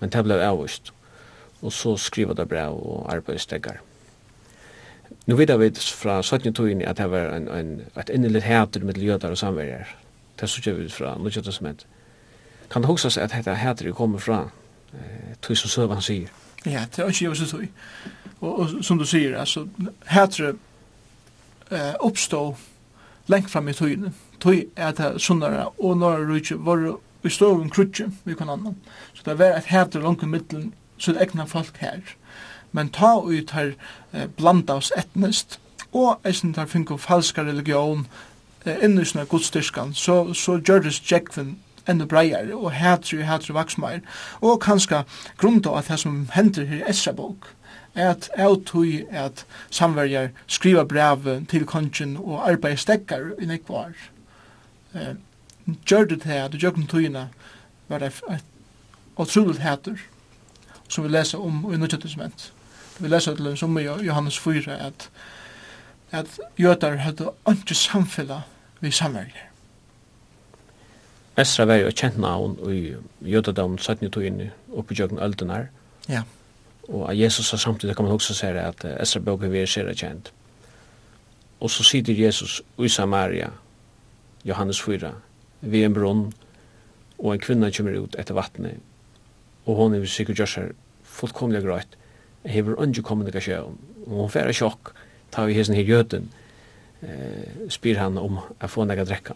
[0.00, 0.90] Men det ble avvist.
[1.62, 3.80] Og så skriva det brev og arbeidsteggar.
[5.26, 9.30] Nu vet vi fra 17-tøyen at det var en, en, et innelig hæter med jødar
[9.30, 9.94] og samverjar.
[10.36, 11.86] Det er så vi fra Nudja Testament.
[12.70, 14.50] Kan det huksas at dette hæter kommer fra
[15.42, 16.28] tog som Søvan sier.
[16.66, 17.66] Ja, det er ikke jeg tog.
[18.40, 19.66] Og, og som du sier, altså,
[20.08, 20.54] hetre
[21.70, 22.56] eh, oppstå
[23.26, 24.12] lengt fram i tøyene.
[24.40, 26.86] Tøy er det sunnere og norra ikke var
[27.24, 28.76] i ståven krutje, vi kan annan.
[29.14, 32.00] Så det var et hetre langt i middelen, så det egna folk her.
[32.72, 33.74] Men ta ut her
[34.12, 35.60] eh, blanda oss etnest,
[35.92, 38.06] og eisen tar finko falska religion,
[38.64, 40.94] eh, innu sånne godstyrskan, så, så gjør det
[41.88, 44.00] enda breier, og hætru, hætru vaksmeir,
[44.40, 45.02] og kanska
[45.36, 47.54] grunda at det som hender her i Esra bok,
[47.94, 53.92] er at jeg tog at samverjar skriva brev til kongen og arbeid stekkar i nekvar.
[54.94, 55.14] Eh,
[55.86, 57.28] gjør det her, du gjør tøyina,
[57.88, 58.44] var det et
[59.16, 59.98] utroligt hætur,
[60.88, 62.52] som vi leser om i Nødgjøttesment.
[62.98, 65.10] Vi leser til en som i Johannes 4, at,
[66.10, 66.26] at
[66.58, 68.42] jøtar hadde ikke samfella
[68.80, 69.53] vi samverjar
[71.36, 72.94] Esra var jo et kjent navn i
[73.26, 75.66] jødedavn 17-togene oppe i jøkken Øldenar.
[76.08, 76.22] Ja.
[76.86, 79.90] Og at Jesus har samtidig kan man også se at Esra bøk er vi ser
[79.94, 80.30] kjent.
[81.60, 83.50] Og så sitter Jesus i Samaria,
[84.44, 85.10] Johannes 4,
[85.60, 86.32] ved en brunn,
[87.18, 88.78] og en kvinna kommer ut etter vattnet,
[89.66, 91.96] og hon er sikkert gjør seg fullkomlig greit,
[92.44, 94.92] hever ikke kommunikasjon, og hon færer sjokk,
[95.32, 96.28] tar vi hesten her jøden,
[97.02, 99.34] eh, spyr han om å få noe drekka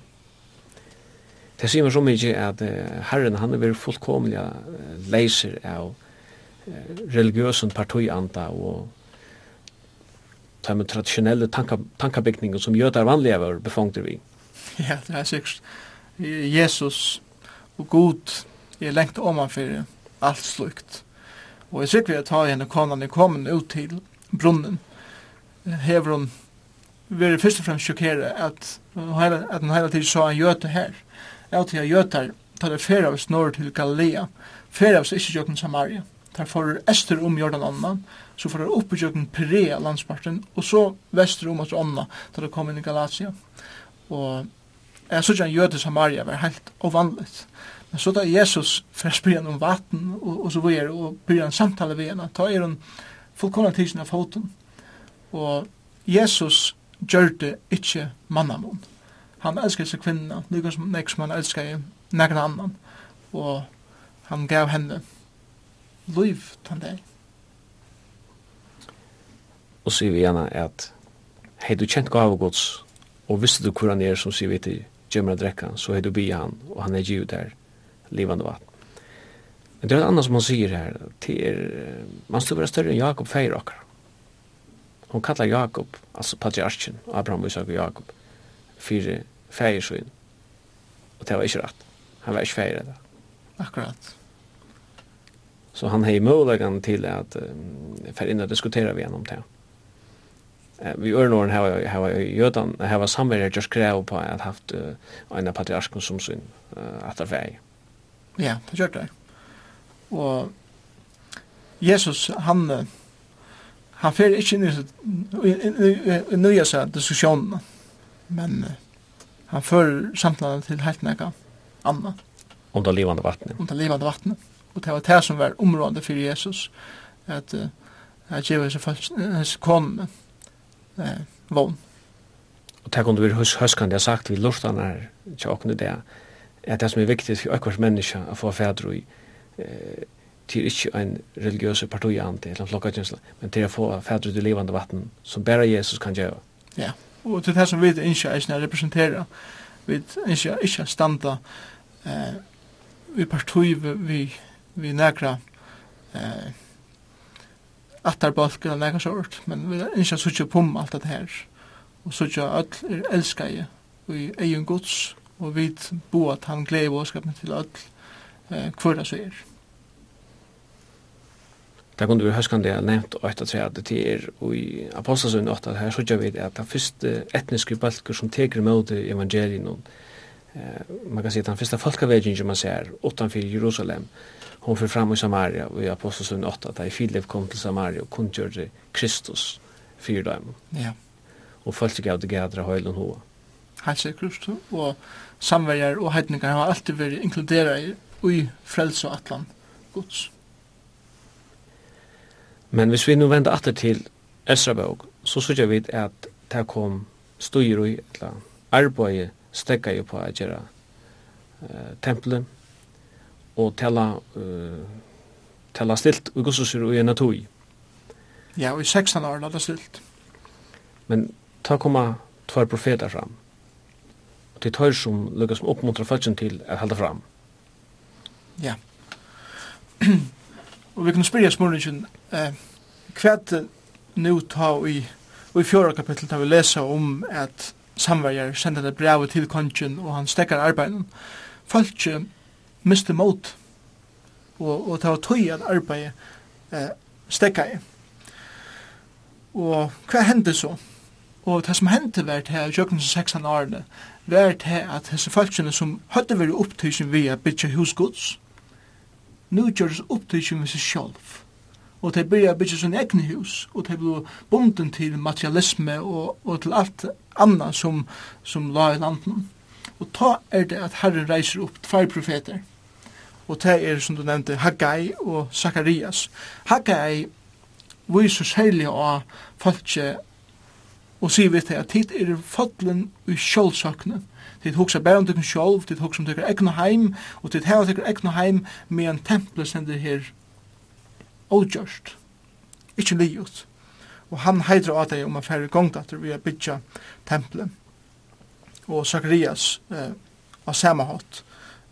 [1.58, 4.54] det sier meg så mye at uh, Herren han er vært fullkomlig uh,
[5.10, 8.86] leiser av uh, religiøsen partianda og
[10.68, 14.18] de traditionella tanka, tankabygningen som jøder vanliga var befongter vi.
[14.88, 15.62] Ja, det er sikkert.
[16.18, 17.22] Jesus
[17.78, 18.34] og Gud
[18.80, 19.80] er lengt oman for
[20.22, 21.02] alt slukt.
[21.70, 23.98] Og jeg sikkert at henne konan er kommet ut til
[24.30, 24.78] brunnen.
[25.64, 26.30] Hever hun
[27.08, 30.92] vi først og fremst sjokkere at, at hun hele tiden så en jøte her
[31.52, 34.26] av til at gjøtar tar det færa av snor til Galilea,
[34.74, 36.02] færa av seg ikke jøkken Samaria.
[36.34, 38.02] Tar for ester om Jordan annan,
[38.36, 40.82] så får det opp i jøkken Perea landsparten, og så
[41.16, 43.32] vester om at ånda, tar det kom inn i Galatia.
[44.10, 44.46] Og
[45.08, 47.46] jeg synes at en jøde Samaria var helt ovanligt.
[47.90, 51.56] Men så da Jesus fyrir spyrir om vatten, og, og så var og byrja en
[51.56, 52.76] samtale ved henne, ta er hun
[53.38, 54.50] fullkomna tidsin av foten.
[55.32, 55.66] Og
[56.06, 58.84] Jesus gjør det ikke mannamånd
[59.44, 61.78] han elskar seg kvinna, lykka som nek som han elskar
[62.16, 62.74] nekna annan,
[63.32, 63.62] og
[64.30, 65.00] han gav henne
[66.16, 67.02] liv til deg.
[69.86, 70.90] Og sier vi gjerne at
[71.64, 72.64] hei du kjent gav og gods,
[73.28, 76.10] og visste du hvor han er som sier vi til gjemmer drekka, så hei du
[76.12, 77.54] bi han, og han er giv der,
[78.10, 78.64] livande vatt.
[79.78, 81.58] Men det er annars som han sier her, til er,
[82.26, 83.84] man stod være større enn Jakob feir okkar.
[85.12, 88.17] Hon kallar Jakob, altså patriarchen, Abraham, Isak og Jakob
[88.78, 90.08] fyrir fægersøyn.
[91.20, 91.84] Og det var ikke rett.
[92.22, 92.94] Han var ikke fæger det.
[93.58, 94.14] Akkurat.
[95.72, 99.38] Så han hei muligheten til at um, for innan diskutera vi gjennom det.
[100.78, 104.74] Uh, vi øren åren her var jødan, her var samverdet just krev på at haft
[104.74, 106.42] uh, en patriark som sin
[106.76, 107.58] uh, at det
[108.38, 109.08] Ja, det gjør det.
[110.10, 110.52] Og
[111.80, 112.86] Jesus, han,
[113.90, 114.64] han fer ikke inn
[116.32, 117.58] i nøyeste diskusjonen
[118.28, 118.64] men
[119.46, 121.32] han för samtalen till helt näka
[121.82, 122.14] annat.
[122.70, 123.60] Om det levande vattnet.
[123.60, 124.38] Om det levande vattnet.
[124.72, 126.70] Och det var det som var området för Jesus
[127.26, 127.54] att
[128.28, 129.12] att ge sig fast
[129.60, 130.06] kom
[130.98, 131.04] uh,
[131.48, 131.76] vån.
[132.82, 135.96] Och det kunde vi vill hus huskan jag sagt vi lustan är tjockne det.
[136.68, 139.04] Att det som är viktigt för varje människa att få fäder i
[139.56, 140.04] eh
[140.46, 144.72] till inte en religiös parti ante eller flockakänsla men till att få fäder i levande
[144.72, 146.34] vatten som bara Jesus kan göra.
[146.74, 146.82] Ja.
[146.82, 146.94] Yeah
[147.34, 149.24] og til det som vi ikke er representera.
[149.86, 151.36] Vi ikke er standa
[152.04, 152.34] eh,
[153.16, 154.34] vi partui vi,
[154.74, 155.36] vi nekra
[156.14, 156.50] eh,
[158.04, 161.26] attarbalk eller nekra sort, men vi er ikke sutja pum alt det her
[162.04, 163.66] og sutja öll er elskaje
[164.08, 165.70] og i egen gods og vi
[166.10, 167.68] boat han gleder våskapen til öll
[168.50, 169.34] eh, kvörda så er.
[171.98, 175.74] Det kunne vi høyskande det jeg nevnt og etter at det er i Apostelsen 8
[175.80, 179.66] her så vi at den første etniske balker som teker møte evangelien
[180.54, 184.06] eh, man kan si at den første folkavegingen man ser utanfor Jerusalem
[184.60, 188.10] hon fyrir fram i Samaria og i Apostelsen 8 da Filip kom til Samaria og
[188.10, 189.60] kunngjør Kristus
[189.98, 190.94] fyrir dem ja.
[191.64, 193.18] og folk gav det gadra høylen hoa
[193.82, 194.94] Hansi Kristus og
[195.40, 199.46] samverjar og heitningar har alltid vært inkludera i frelse og atlan
[199.94, 200.28] gods
[202.70, 204.06] Men hvis vi nu vender atter til
[204.46, 207.06] Esrabog, så synes jeg vidt at det kom
[207.38, 208.40] styr i, eller
[208.72, 210.60] arbeid stekka jo på at gjøre
[211.62, 211.68] uh,
[212.02, 212.44] tempelet,
[213.56, 214.84] og tella, uh,
[215.74, 217.46] tella stilt og gossusur og en atoi.
[218.58, 220.02] Ja, og i 16 år la det stilt.
[221.06, 221.30] Men
[221.64, 222.14] ta koma
[222.48, 223.32] tvær profetar fram.
[224.54, 227.22] Og til tøyr som lukkar som oppmuntra fødsen til at halda fram.
[228.62, 228.74] Ja.
[230.96, 232.52] og vi kan spyrja smurningen, eh,
[233.14, 233.54] kvært
[234.18, 235.02] nu ta i,
[235.54, 239.98] og i fjorda kapittel tar vi lesa om at samverjar sender det brev til kongen
[239.98, 241.06] og han stekkar arbeiden.
[241.66, 242.06] Folk
[242.82, 243.56] miste mot
[244.58, 246.10] og, og ta tøy at arbeid
[246.72, 246.90] eh,
[247.28, 247.78] stekka i.
[249.54, 250.76] Og hva hendte så?
[251.48, 253.84] Og det som hendte var til her, jøkken som 16 årene,
[254.26, 258.38] var til at disse folkene som hadde vært opptøysen via bytja husgods,
[259.50, 261.38] nu gjøres opptøysen ved seg sjálf
[262.02, 266.60] og de byrja byggja sine egne hus, og de blev bunden til materialisme og, og
[266.62, 268.06] til alt anna som,
[268.42, 269.48] som la i landen.
[269.98, 272.62] Og ta er det at Herren reiser opp tvær profeter,
[273.48, 276.30] og det er, som du nevnte, Haggai og Zacharias
[276.68, 277.26] Haggai
[278.08, 279.22] viser særlig av
[279.58, 280.18] folket
[281.20, 284.20] og sier vi til at tid er fotlen i sjålsøkne.
[284.62, 287.08] Tid hoksa bare om tykken sjål, tid hoksa om tykken egna heim,
[287.42, 290.30] og tid heva tykken egna heim med en temple sender her
[291.54, 292.14] avgjørst,
[292.98, 293.64] ikkje livet.
[294.28, 296.78] Og han heidra av deg om a færre gongdatter via bytja
[297.28, 297.72] tempelet.
[298.88, 300.12] Og Sakarias eh,
[300.68, 301.42] av samme hatt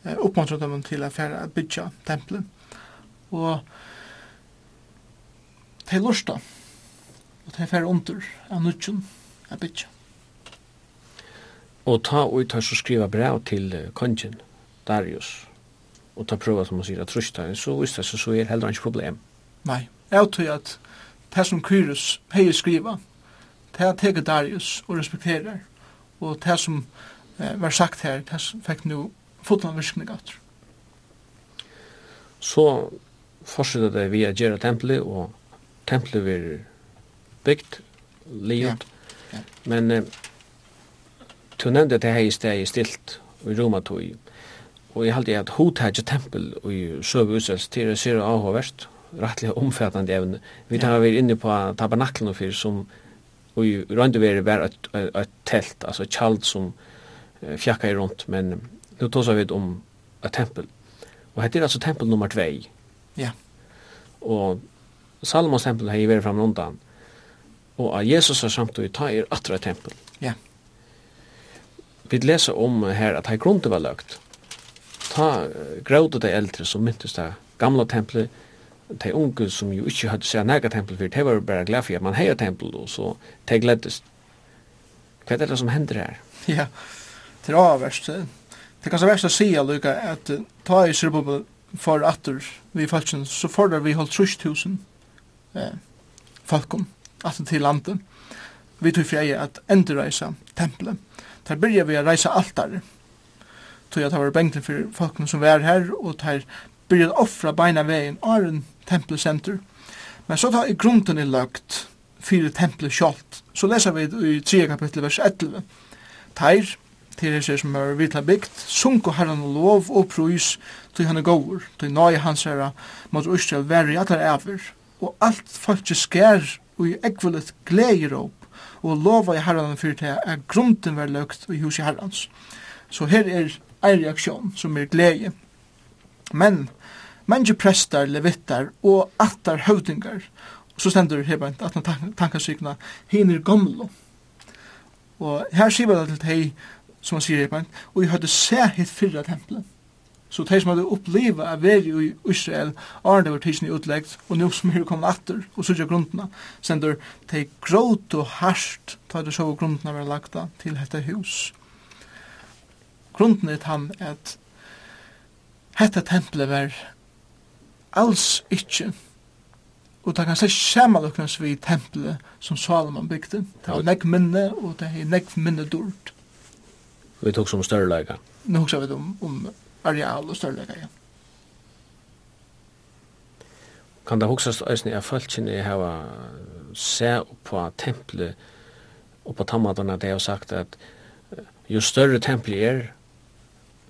[0.05, 2.45] eh, oppmuntret dem til a færre bytja tempelet.
[3.33, 3.65] Og
[5.87, 6.39] de lusta,
[7.47, 9.05] og de færre under av nudgen
[9.51, 9.89] av bytja.
[11.87, 14.35] Og ta ut her så skriva brev til kongen,
[14.87, 15.47] Darius,
[16.17, 18.89] og ta prøva som man sier at trusta, så visst det så er heller ikke
[18.91, 19.21] problem
[19.67, 20.79] Nei, jeg tror at
[21.35, 22.97] det som Kyrus hei skriva,
[23.77, 25.59] det er teget Darius og respekterer,
[26.21, 26.87] og det som
[27.39, 29.11] eh, var sagt her, det som fikk nu
[29.43, 30.33] fotland virkning at.
[32.41, 32.91] Så
[33.43, 35.33] fortsetter det via Gjera Templi, og
[35.87, 36.47] Templi blir
[37.45, 37.81] bygd,
[38.27, 38.87] livet,
[39.33, 39.39] ja.
[39.39, 39.43] ja.
[39.64, 40.03] men eh,
[41.62, 44.14] du nevnte at det her i stedet er stilt i Romatøy,
[44.95, 48.89] og jeg halte at hotage tempel og i søve utsels til det ser avhåverst,
[49.21, 50.41] rettelig omfattande evne.
[50.69, 52.87] Vi tar vi inne på tabernaklen for som
[53.57, 56.73] og i rundt var var et, et telt, altså et kjald som
[57.43, 58.61] uh, fjakka i rundt, men
[59.01, 59.83] nu tar vi om
[60.25, 60.69] et tempel.
[61.35, 62.45] Og hette er altså tempel nummer 2.
[63.17, 63.31] Ja.
[64.21, 64.61] Og
[65.23, 66.77] Salomons tempel har vært fram undan
[67.77, 69.93] Og Jesus har samtidig ta er atra tempel.
[70.21, 70.33] Ja.
[72.09, 74.19] Vi leser om her at her grunden var løgt.
[75.12, 78.29] Ta uh, grådet de eldre som myntes det gamla tempelet,
[78.89, 81.99] de unge som jo ikke hadde sett nega tempel for, de var bare glad for
[81.99, 83.14] at man heier tempel, og så
[83.49, 84.03] de gleddes.
[85.26, 86.20] Hva er det som hender her?
[86.47, 86.68] Ja,
[87.47, 88.07] det er avverst.
[88.07, 90.30] Det er kanskje verst å si, Luka, at
[90.66, 91.41] ta i Sørbobo
[91.74, 92.39] for atter
[92.76, 94.78] vi falskjen, så får det vi holdt trus tusen
[95.59, 95.74] eh,
[96.47, 96.87] falkom,
[97.26, 97.99] atter til landet.
[98.78, 101.01] Vi tog freie at endreisa tempelet.
[101.49, 102.80] Der byrja vi a reisa altar.
[103.91, 106.47] Tog at det var bengten for folkene som var her, og der
[106.91, 109.59] byrja offra beina veien, åren tempelsenter.
[110.26, 111.87] Men så tar i grunden i lagt
[112.20, 113.43] fyrir templet sjalt.
[113.55, 114.07] Så leser vi
[114.37, 115.62] i 3 kapittel vers 11.
[116.37, 116.76] Teir,
[117.16, 120.57] til hans som er vidla bygd, sunko herran og lov og prøys
[120.97, 122.72] til han er gåur, til nøye hans herra
[123.11, 124.61] mot Østral verri i allar æver,
[125.01, 126.45] og alt folk skær
[126.76, 128.47] og i ekvelet gleir opp,
[128.82, 132.26] og lova i herran fyrir til at grunden var løgt i hus i herrans.
[132.91, 135.32] Så her er ei reaksjon som er glede.
[136.32, 136.68] Men
[137.27, 140.27] mange prestar, levittar og attar høvdingar.
[140.74, 142.77] Og så stendur her bare at han tankasykna,
[143.09, 143.89] hin er gamlo.
[145.18, 146.43] Og her sier det til hei,
[147.01, 147.64] som han sier her bare,
[147.95, 149.64] og jeg hadde sæhet fyrra tempelet.
[150.29, 152.72] Så de som hadde oppleva av veri i Israel,
[153.07, 156.27] Arne var tidsen i utleggt, og nu som er kommet atter, og sørja grunnene,
[156.61, 156.99] sender
[157.31, 161.55] de gråt og harsht, ta det så grunnene var lagda til dette hus.
[163.16, 164.35] Grunderna er han at
[165.79, 166.74] hette tempelet var
[167.97, 168.92] alls ikkje.
[170.07, 173.42] Og det kan seg samanloknas vi tempelet som Salomon bygde.
[173.64, 176.12] Det var nekk minne, og det er nekk minne dård.
[177.20, 178.20] Vi tok som størrelega.
[178.47, 179.49] Nå hoksa vi om, om
[179.84, 180.92] areal og størrelega, ja.
[184.07, 185.90] Kan det hoksast eisne er fölkjene hava
[186.78, 188.36] se på tempelet
[189.26, 190.76] og på tammadana det har sagt at
[191.68, 192.82] jo større tempelet er,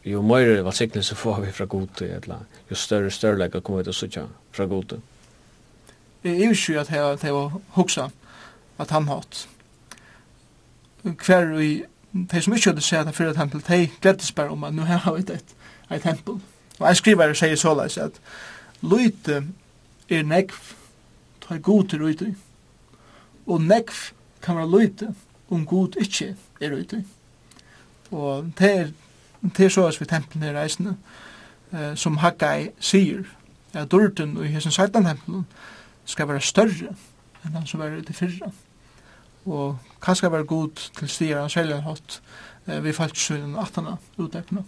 [0.07, 3.99] jo mer velsignelse får vi fra god eller jo større størrelege kommer vi til å
[4.01, 4.99] sitte fra god
[6.23, 8.09] Jeg er jo ikke at jeg, at jeg var hoksa
[8.79, 9.49] at han hatt.
[11.03, 14.75] Hver vi, de som ikke hadde sett at fyrir tempel, de gledes bare om at
[14.75, 15.55] nu har vi et,
[15.91, 16.41] et tempel.
[16.79, 18.21] Og jeg skriver og sier såleis at
[18.83, 19.45] Løyte
[20.11, 20.59] er nekv,
[21.41, 22.35] ta god til røyte.
[23.47, 25.15] Og nekv kan være løyte
[25.51, 27.05] om god ikke er røyte.
[28.11, 28.91] Og det er
[29.43, 30.97] Det er så også ved templene i reisene,
[31.73, 33.25] eh, som Haggai sier,
[33.75, 35.47] at dørten i hessen satan-tempelen
[36.05, 36.95] skal være større
[37.45, 38.51] enn han som var ute i fyrra.
[39.47, 42.21] Og hva skal være god til stier han selv hatt
[42.67, 43.87] eh, vi ved falsksynen 18.
[44.19, 44.65] utdekkene.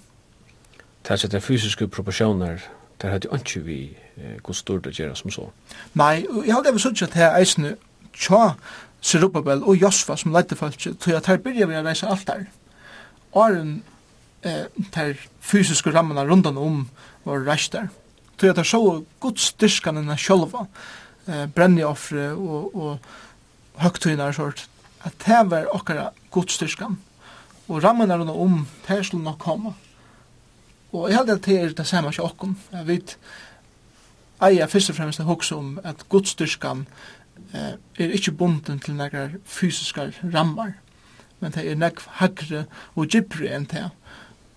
[1.03, 2.61] Det er sett fysiske proporsjoner
[3.03, 5.51] der hadde jo ikke vi eh, god stort det gjør som så.
[5.95, 7.77] Nei, og jeg hadde vel sånn at det er eisene
[8.17, 8.57] tja
[9.01, 12.49] Serubabel og Josfa som leidde folk til at her byrja vi å reise alt der.
[13.39, 13.83] Åren
[14.43, 16.85] eh, ter fysiske rammene rundan om
[17.25, 17.89] var reister.
[18.39, 18.83] Så jeg tar så
[19.21, 20.67] god styrkan enn sjølva,
[21.27, 24.67] eh, brenneoffre og, og høgtøynar sort,
[25.07, 26.99] at det var okkara god styrkan.
[27.69, 29.75] Og rammene rundan om, det skulle nok komme.
[30.93, 32.57] Og jeg held at det er det samme ikke okkom.
[32.73, 33.17] Jeg vet,
[34.41, 36.87] eia først og fremst hoksa om at godstyrkan
[37.53, 40.77] eh, er ikkje bunden til nekrar fysiskar rammar,
[41.41, 42.65] men det er nekv hagre
[42.95, 43.89] og gypre enn det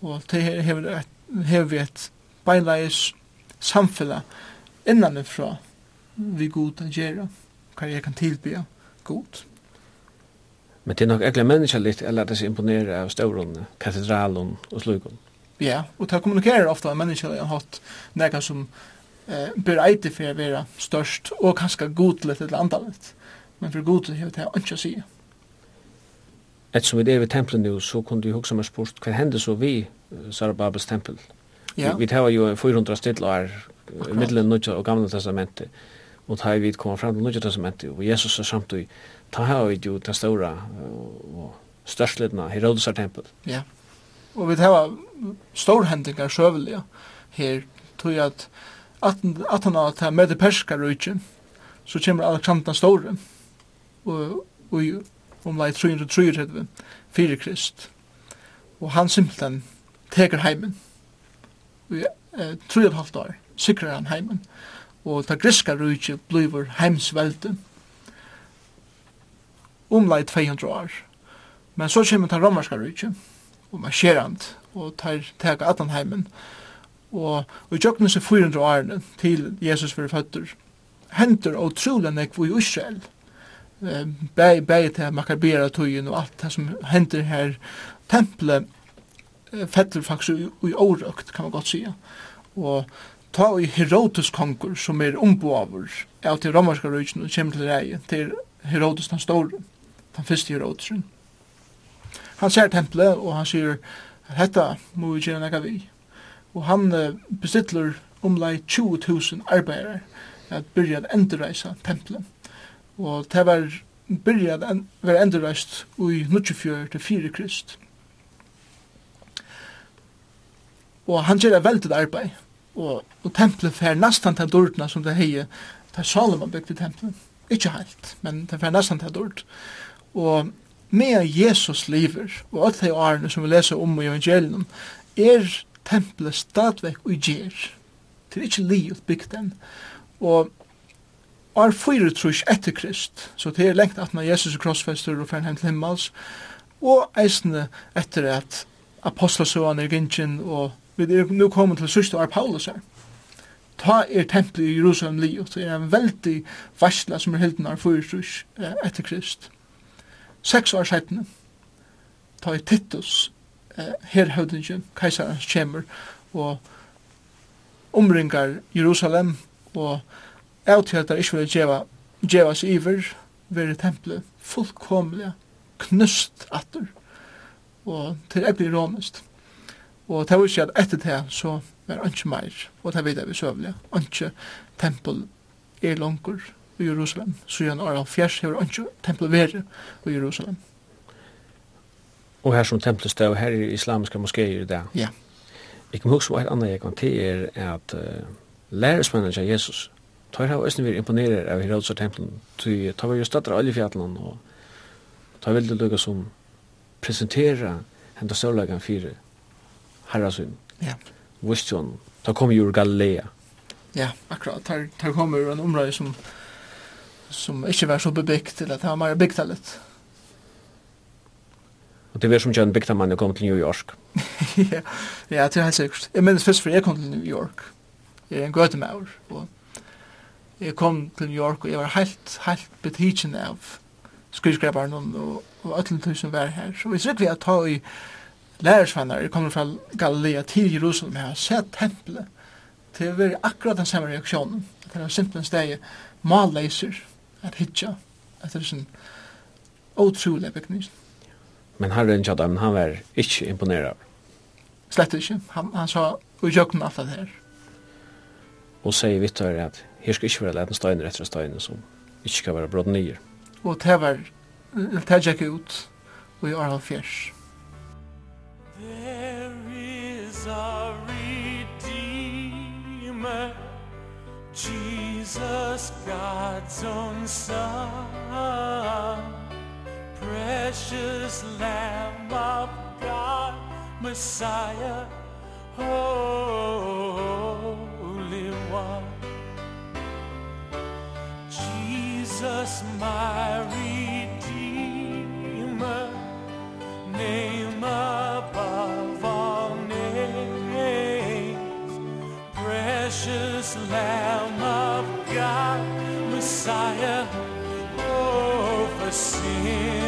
[0.02, 1.08] og det her hever, et,
[1.45, 2.12] hever vi et
[2.45, 3.14] beinleis
[3.60, 4.22] samfella
[4.89, 5.56] innan fra
[6.16, 7.28] vi god å gjøre
[7.78, 8.64] hva jeg kan tilbe
[9.08, 9.43] god.
[10.84, 14.82] Men det er nok egentlig menneska litt eller det er imponere av stauron katedralen og
[14.82, 15.20] slugon
[15.62, 17.78] Ja, og det kommunikerer ofta av menneskelig har hatt
[18.18, 18.64] nega som
[19.28, 23.12] eh, bereite for å være størst og kanskje godlet eller andalet.
[23.62, 24.95] Men for godlet hever det ikke å si
[26.74, 29.39] Et som vi er ved tempelen nu, så kunne vi hugsa meg spurt, hva hender
[29.39, 29.88] så vi,
[30.32, 31.17] Sara Babels tempel?
[31.78, 31.93] Ja.
[31.93, 33.49] Vi, vi tar jo 400 stillar,
[34.13, 35.69] middelen nødja og gamle testamentet,
[36.28, 38.88] og tar vi kommer fram til nødja testamentet, og Jesus er samt samtidig,
[39.32, 40.55] ta her vi jo den store
[41.36, 41.55] og
[41.86, 43.24] størstledna Herodesar tempel.
[43.47, 43.63] Ja,
[44.36, 44.95] og vi tar
[45.53, 46.84] storhendingar søvelige
[47.32, 47.61] her,
[47.97, 48.47] tog at
[49.01, 51.19] 18 at han har med det perska perskar
[51.86, 53.15] så kommer Alexander Store,
[54.05, 54.84] og, og
[55.44, 56.68] om lai 333
[57.12, 57.89] fyrir krist.
[58.82, 59.64] Og han simpelthen
[60.12, 60.76] teker heimen.
[61.88, 62.06] Vi
[62.38, 64.42] eh, tror og halvt år sikrar han heimen.
[65.06, 67.56] Og ta griska rujtje blivur heimsvelde
[69.89, 70.92] om lai 200 år.
[71.76, 73.14] Men så kommer ta romerska rujtje
[73.72, 76.28] og marsjerant og tar teka atan heimen.
[77.12, 80.54] Og, og i tjøkken seg 400 årene til Jesus fyrir føtter,
[81.18, 83.02] henter og trolig nekv i Israel,
[83.82, 87.53] eh bæg bæg til makarbera tøyen og alt det som hender her.
[88.09, 88.67] Tempelet
[89.51, 90.29] fettler faktisk
[90.63, 91.93] i årøkt kan man godt sige
[92.55, 92.86] og
[93.34, 95.88] ta i Herodes konkur som er omboaver
[96.23, 98.32] av til romerska røyken og kommer til rei til
[98.63, 99.61] Herodes den store
[100.15, 101.03] den første Herodesen
[102.38, 103.77] han ser tempelet og han sier
[104.38, 105.77] hetta må vi gjøre nekka vi
[106.53, 106.91] og han
[107.41, 109.99] bestittler omlai 20.000 arbeidere
[110.49, 112.23] at byrja at endreisa tempelet
[113.02, 113.66] og det var
[114.26, 117.78] byrjað en, var endurreist i 24 til 4 krist.
[121.10, 122.30] Og han gjør et veldig arbeid,
[122.76, 125.47] og, og tempelet fer nesten til dårdene som det heie,
[125.91, 127.28] det er Salomon bygde tempelet.
[127.52, 129.43] Ikke helt, men det fer nesten til dård.
[130.14, 130.52] Og
[130.91, 134.66] med Jesus lever, og alle de årene som vi leser om i evangelium,
[135.18, 135.47] er
[135.88, 137.72] tempelet stadvekk og gjer.
[138.32, 139.54] Det er ikke livet bygd den.
[140.20, 140.52] Og
[141.56, 145.56] år 4 etter Krist, så det er lengt at når Jesus er krossfester og fern
[145.56, 146.12] til himmels,
[146.82, 148.66] og eisne etter at
[149.04, 152.80] apostelsøene er gynnsjen, og vi er nu kommet til sørste år Paulus her.
[153.78, 156.43] Ta er tempelet i Jerusalem li, og det er en veldig
[156.80, 158.24] varsla som er hilden av 4
[158.86, 159.52] etter Krist.
[160.41, 161.28] Seks år siden,
[162.41, 163.32] ta i Titus,
[163.78, 165.82] eh, herhøvdingen, keiserens kjemmer,
[166.34, 166.58] og
[167.93, 169.38] omringar Jerusalem,
[169.76, 170.30] og Jerusalem,
[170.68, 171.82] av til at det ikke vil djeva,
[172.22, 173.12] djeva seg iver,
[173.49, 175.34] være tempelet fullkomlig
[175.82, 176.88] knust atter,
[177.86, 179.24] og til jeg blir rånest.
[180.07, 183.18] Og det var ikke at etter det så var det ikke mer, og det vet
[183.18, 184.32] jeg vi søvlig, ikke
[184.78, 185.24] tempel
[185.82, 186.41] er langer
[186.80, 189.64] i Jerusalem, så gjerne år av Fjers har ikke tempel være
[190.05, 190.57] i Jerusalem.
[192.43, 194.84] Og her som tempelet og her er islamiske moskéer i dag.
[194.95, 195.07] Ja.
[195.93, 198.28] Jeg kan huske på et annet jeg kan til er at uh,
[198.70, 199.91] læresmennene av Jesus,
[200.32, 204.17] tar har også vi imponerar av Herodes templen till tar vi jo støtter alla fjällen
[204.17, 204.38] och
[205.39, 206.29] tar veldig det lukka som
[207.01, 207.79] presentera
[208.13, 209.11] hända sörlagan fire
[210.05, 210.57] herrasyn.
[210.79, 210.93] Ja.
[211.39, 211.97] Vistion.
[212.25, 213.27] da kommer ju Galilea.
[213.93, 214.63] Ja, akkurat.
[214.63, 216.15] Tar tar kommer en område som
[217.29, 219.79] som ikke var så bebyggt eller at det var byggt allt.
[222.13, 223.91] Og det var som John Bigta mann kom til New York.
[224.57, 224.82] ja,
[225.29, 226.09] ja, det er helt sikkert.
[226.13, 227.63] Jeg minnes først, for jeg kom til New York.
[228.29, 229.47] Jeg er en götemaur og
[230.62, 233.57] jeg kom til New York, og jeg var helt, helt betikken av
[234.32, 236.72] skyskrabaren og, og ætlen tøy som var her.
[236.78, 237.80] Så vi sikker vi at ta i
[238.62, 239.66] lærersvenner, jeg kommer fra
[239.97, 242.30] Galilea til Jerusalem jeg har sett tempelet,
[242.93, 245.78] til å være akkurat den samme reaksjonen, at det er simpelthen steg
[246.22, 247.01] malleiser,
[247.41, 247.95] at hitja,
[248.41, 248.88] at det er sånn
[249.97, 250.86] otrolig bygning.
[251.82, 253.97] Men herren Tjadam, han var ikke imponeret?
[254.93, 255.39] Slett ikke.
[255.55, 257.32] Han, han sa, og jøkken alt det her.
[258.84, 261.76] Og sier Vittor at her skal ikke være leden steiner etter steiner som
[262.24, 263.16] ikke skal være brått nyer.
[263.64, 264.18] Og det var,
[264.74, 265.89] det gikk ut
[266.41, 267.34] og i Arhal Fjers.
[268.80, 270.93] There is a
[271.82, 272.41] Redeemer
[274.54, 277.99] Jesus God's own Son
[280.16, 282.70] Precious Lamb of
[283.02, 283.54] God
[284.02, 285.06] Messiah
[285.76, 286.41] Holy
[288.72, 289.11] One
[292.42, 293.60] Jesus my
[294.50, 295.30] redeemer.
[297.12, 301.20] Name above all names.
[302.56, 305.82] Precious lamb of God
[306.32, 307.28] Messiah
[308.00, 310.01] oh for sin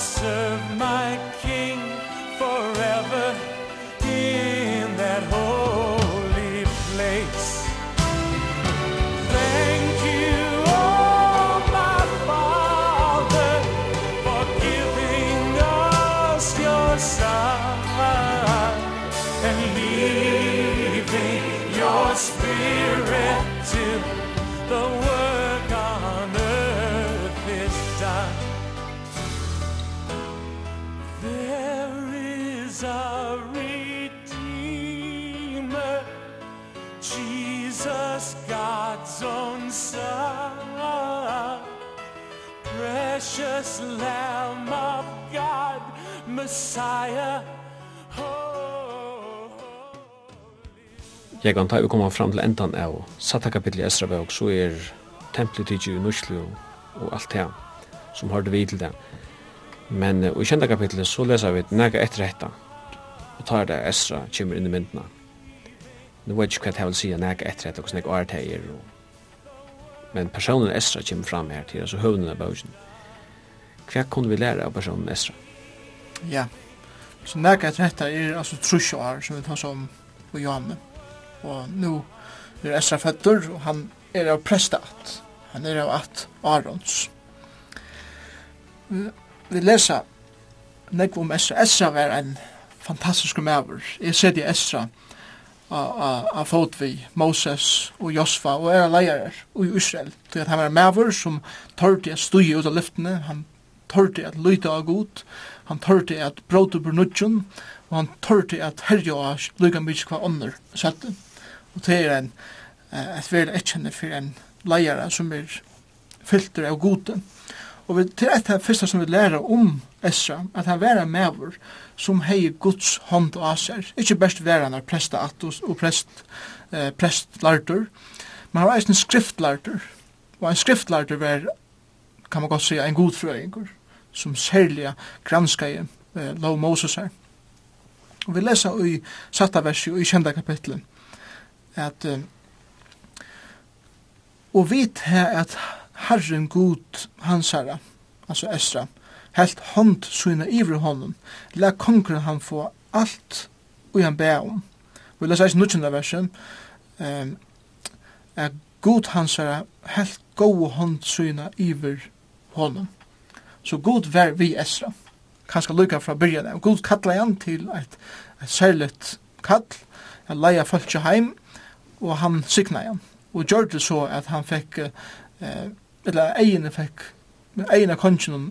[0.00, 1.29] serve my
[43.80, 45.82] precious Lamb of God,
[46.26, 47.42] Messiah,
[51.42, 54.74] Jeg kan ta vi kommer fram til endan av Satta kapitlet i Esrabøk, så er
[55.32, 56.42] templet tidsi i Nuslu
[57.00, 57.46] og alt det
[58.14, 58.90] som hørte vi til det.
[59.88, 62.50] Men uh, i kjenta kapitlet så leser vi nega etter hetta
[63.38, 65.06] og tar det Esra kommer inn i myndina.
[66.26, 68.60] Nu vet jeg ikke hva jeg vil si nega etter hetta og snakk og er
[70.12, 72.68] Men personen Esra kommer fram her til, altså høvnen av bøkken
[73.90, 75.34] hva kunne vi lære av personen Esra?
[76.30, 76.46] Ja,
[77.24, 79.88] så nærkje etter dette er altså trusjoar som vi tar som
[80.30, 80.76] på Johanne.
[81.42, 81.96] Og nå
[82.62, 85.20] er Esra føtter, og han er av prestat.
[85.54, 87.02] Han er av at Arons.
[88.90, 90.06] Vi leser
[90.90, 91.60] nekv om Esra.
[91.62, 92.36] Esra var en
[92.80, 93.82] fantastisk maver.
[94.00, 94.86] Jeg ser det Esra
[95.70, 100.10] av fot vi Moses og Josfa og er leier i Israel.
[100.34, 101.40] at han var en maver som
[101.76, 103.22] tørte å stå ut av lyftene.
[103.28, 103.44] Han
[103.90, 105.24] tørte at lyta av god,
[105.70, 107.44] han tørte at bråte på nudgen,
[107.90, 111.12] og han tørte at herja av lykka mykje hva ånder sette.
[111.74, 112.32] Og det er en,
[112.90, 114.32] et vel etkjenne for en
[114.66, 115.60] leiare som er
[116.26, 117.20] filter av gode.
[117.90, 121.10] Og vi, til et av første som vi lærer om Esra, at han var en
[121.10, 121.56] maver
[121.98, 123.88] som hei Guds hånd og aser.
[123.98, 126.22] Ikke best være han er presta atos og prest,
[126.70, 127.88] eh, prestlarter,
[128.52, 129.82] men han var eisen skriftlartur.
[130.40, 131.50] Og en skriftlartur var,
[132.30, 133.68] kan man godt si, en god frøyngur
[134.12, 134.92] som særlig
[135.24, 137.08] granskar eh, lov Moses her.
[138.26, 139.00] Og vi lesa i
[139.30, 140.80] satta versi og i kjenda kapitlet
[141.74, 142.20] at eh,
[144.54, 145.58] og vit her at
[146.08, 147.78] Herren god hans herra,
[148.28, 148.86] altså Esra,
[149.32, 151.14] helt hånd syna ivri honom,
[151.54, 153.48] la kongren han få alt
[153.92, 154.62] og han bæ om.
[155.20, 156.30] Vi leser eisen nukkjenda versen,
[156.98, 157.36] um,
[158.36, 159.62] at god hans herra
[159.96, 162.00] helt gode hånd syna ivri
[162.56, 162.88] honom.
[163.70, 164.88] Så god vær vi Esra.
[165.48, 166.60] Kanskje lukka fra byrjan av.
[166.60, 167.92] God kalla han til et,
[168.42, 169.62] et særligt kall.
[170.26, 171.28] Han leia folk heim,
[172.00, 172.98] og han sykna han.
[173.32, 175.68] Og gjør det så at han fikk, eh,
[176.04, 177.04] eller egene fikk,
[177.72, 178.48] egene kongen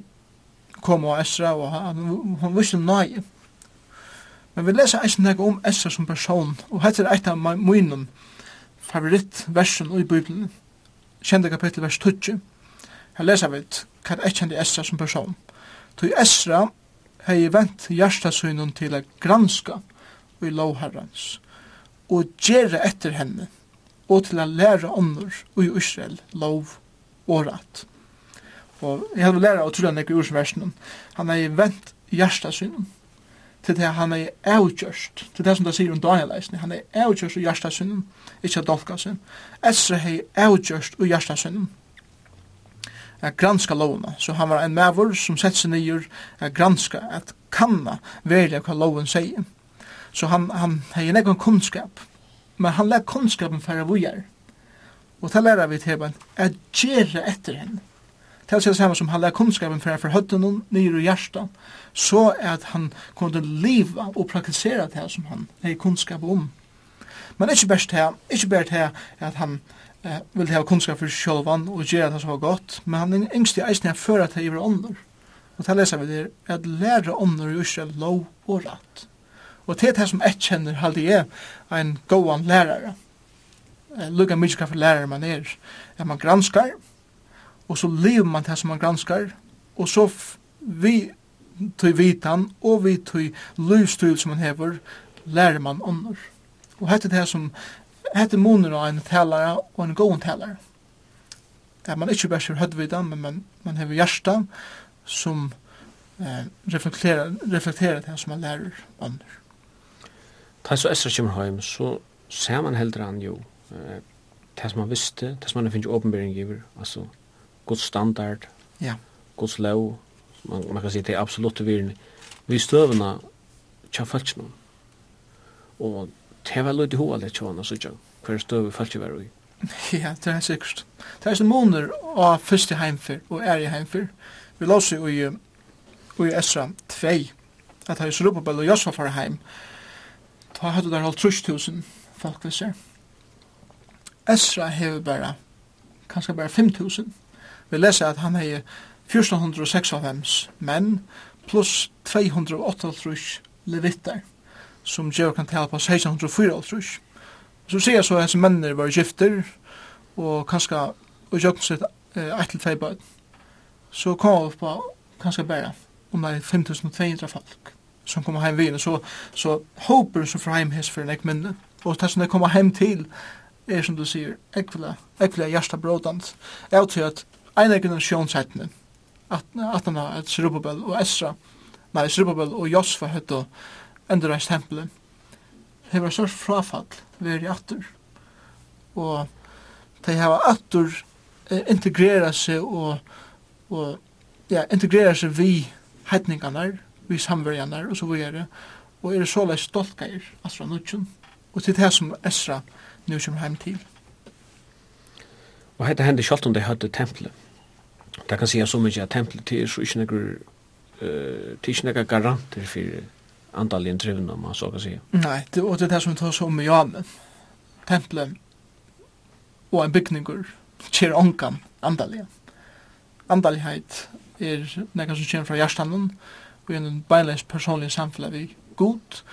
[0.82, 3.24] kom av Esra, og han, han visste nøye.
[4.56, 8.08] Men vi leser eisen nek om Esra som person, og hette er eit av munnen
[8.80, 10.48] favorittversen i Bibelen.
[11.22, 12.40] Kjente kapittel vers 20.
[13.20, 13.60] Her leser vi
[14.08, 15.34] hva jeg kjente Esra som person.
[16.00, 16.62] Tog Esra
[17.26, 19.82] hei vent hjertasynen til å granska
[20.40, 21.34] i lovherrens
[22.10, 23.50] og gjere etter henne
[24.08, 26.78] og til å lære ånder i Israel lov
[27.28, 27.84] og rett.
[28.80, 30.72] Og jeg hadde lært å tro han ikke i ordsversen.
[31.20, 32.88] Han hei vent hjertasynen
[33.68, 36.88] til det han er avgjørst, til det som det sier om Daniel Eisen, han er
[36.96, 38.06] avgjørst i hjertasynnen,
[38.40, 39.20] ikke adolka sin.
[39.60, 41.68] Esra hei avgjørst i hjertasynnen,
[43.22, 44.14] at granska lovna.
[44.18, 46.06] Så han var en mævur som sett seg nyer
[46.40, 49.44] at granska, at kanna verja hva loven sier.
[50.14, 52.00] Så han, han hei en egen kunnskap,
[52.58, 54.24] men han lær kunnskapen færa vujar.
[55.22, 56.04] Og det lærer vi til
[56.38, 57.80] at gjerra etter henne.
[58.50, 61.50] Det er det samme som han lær kunnskapen fra for høtten nyr og hjertet,
[61.94, 66.48] så at han kunne leva og praktisera det som han hei kunnskap om.
[67.38, 68.90] Men ikke bare til, ikke bare til
[69.20, 69.60] at han
[70.04, 73.36] eh, vil ha kunnskap for sjølvan og gjøre det som var godt, men han er
[73.36, 74.98] yngst i eisen jeg fører til det er ånder.
[75.58, 79.08] Og det lese vi det, at lære ånder i Israel lov og rett.
[79.68, 81.26] Og det det som jeg kjenner halde jeg
[81.72, 82.96] en gåan lærare.
[83.98, 85.46] Eh, Lugga mye hva for lærare man er.
[85.98, 86.72] At man granskar,
[87.68, 89.30] og så lever man det som man granskar,
[89.78, 90.08] og så
[90.60, 91.12] vi
[91.78, 94.80] tøy vitan og vi tøy løvstyl som man hever,
[95.26, 96.18] lærer man ånder.
[96.80, 97.52] Og hette det som
[98.16, 100.58] hette munnen av en talare og en god talare.
[101.86, 104.44] At man ikke bare ser hødvida, men man, man har hjärsta
[105.06, 105.54] som
[106.20, 109.26] eh, reflekterer, reflekterer det som man lærer andre.
[110.64, 111.98] Ta så Esra kommer heim, så
[112.30, 113.40] ser man heldre han jo
[113.72, 114.02] eh,
[114.60, 117.08] det som man visste, det som man finner åpenbering giver, altså
[117.66, 118.48] god standard,
[118.82, 118.96] ja.
[119.36, 120.00] god lov,
[120.44, 121.96] man, man kan si det er absolutt virne,
[122.48, 123.18] vi støvna
[123.92, 124.54] tja falsk noen.
[125.80, 126.10] Og
[126.50, 129.28] det var lite hålet tjån og sånn, hver støv falt var i.
[129.92, 130.86] Ja, det er sikkert.
[131.20, 134.08] Det er sånn måneder av første heimfer og er i heimfer.
[134.60, 137.12] Vi låser jo i Esra 2,
[137.88, 139.40] at jeg slår på Bell og Josfa for heim.
[140.56, 141.84] Da hadde der holdt trus tusen
[142.20, 142.74] folk vi ser.
[144.30, 145.34] Esra hever bara
[146.10, 147.14] kanskje bara 5000.
[147.70, 148.62] Vi leser at han er
[149.10, 151.00] 1456 menn,
[151.48, 152.92] pluss 208
[153.66, 154.22] levitter
[154.84, 156.62] som gjør kan tala på 1604
[157.68, 159.44] Så sier jeg så hans mennene var gifter,
[160.18, 160.94] og kanskje
[161.32, 161.84] og jøkken sitt
[162.16, 162.96] eit til tvei
[163.92, 165.74] Så kom vi på kanskje bare
[166.12, 167.76] om det er 5200 folk
[168.10, 169.00] som kommer heim vinn, så,
[169.36, 171.54] så håper som fra heim hess for en ek minne.
[171.86, 173.06] Og det som det kommer heim til,
[173.68, 176.36] er som du sier, ekvile, ekvile hjärsta brådant,
[176.72, 177.26] er til at
[177.60, 178.70] en egen nasjonsettene,
[179.30, 181.36] at han har et Sirubabel og Esra,
[181.94, 183.44] nei, Sirubabel og Josfa høyde
[184.10, 184.90] endurreis tempelet,
[185.94, 186.88] var størst frafall
[187.20, 187.86] veri attur.
[188.96, 189.28] Og
[190.06, 190.94] de hava attur
[191.50, 193.00] integrera seg og,
[193.74, 193.98] og
[194.52, 195.68] ja, integrera seg vi
[196.12, 196.78] heitningarnar,
[197.10, 198.46] vi samverjarna og så videre,
[199.02, 201.08] og er så leis stoltgeir, Asra nutjun,
[201.54, 202.62] og til det som Esra
[203.08, 203.78] nu kommer heim til.
[205.80, 207.32] Og hette hendi sjalt om de hadde tempelet.
[208.30, 210.26] Det kan sier så mykje at tempelet til er så ikke nekker
[211.02, 213.00] uh, til ikke nekker garanter for
[213.52, 215.00] antalligen trivna om man så kan säga.
[215.12, 217.04] Nej, det och det där som tar så om ja men
[217.88, 218.38] templen
[219.70, 220.56] och en byggningur
[220.92, 222.28] kjer onkam antalligen.
[223.28, 226.12] Antallighet er nekka som kjer fra hjertanen
[226.68, 228.44] og en beinleis personlig samfunn vi
[228.80, 229.24] god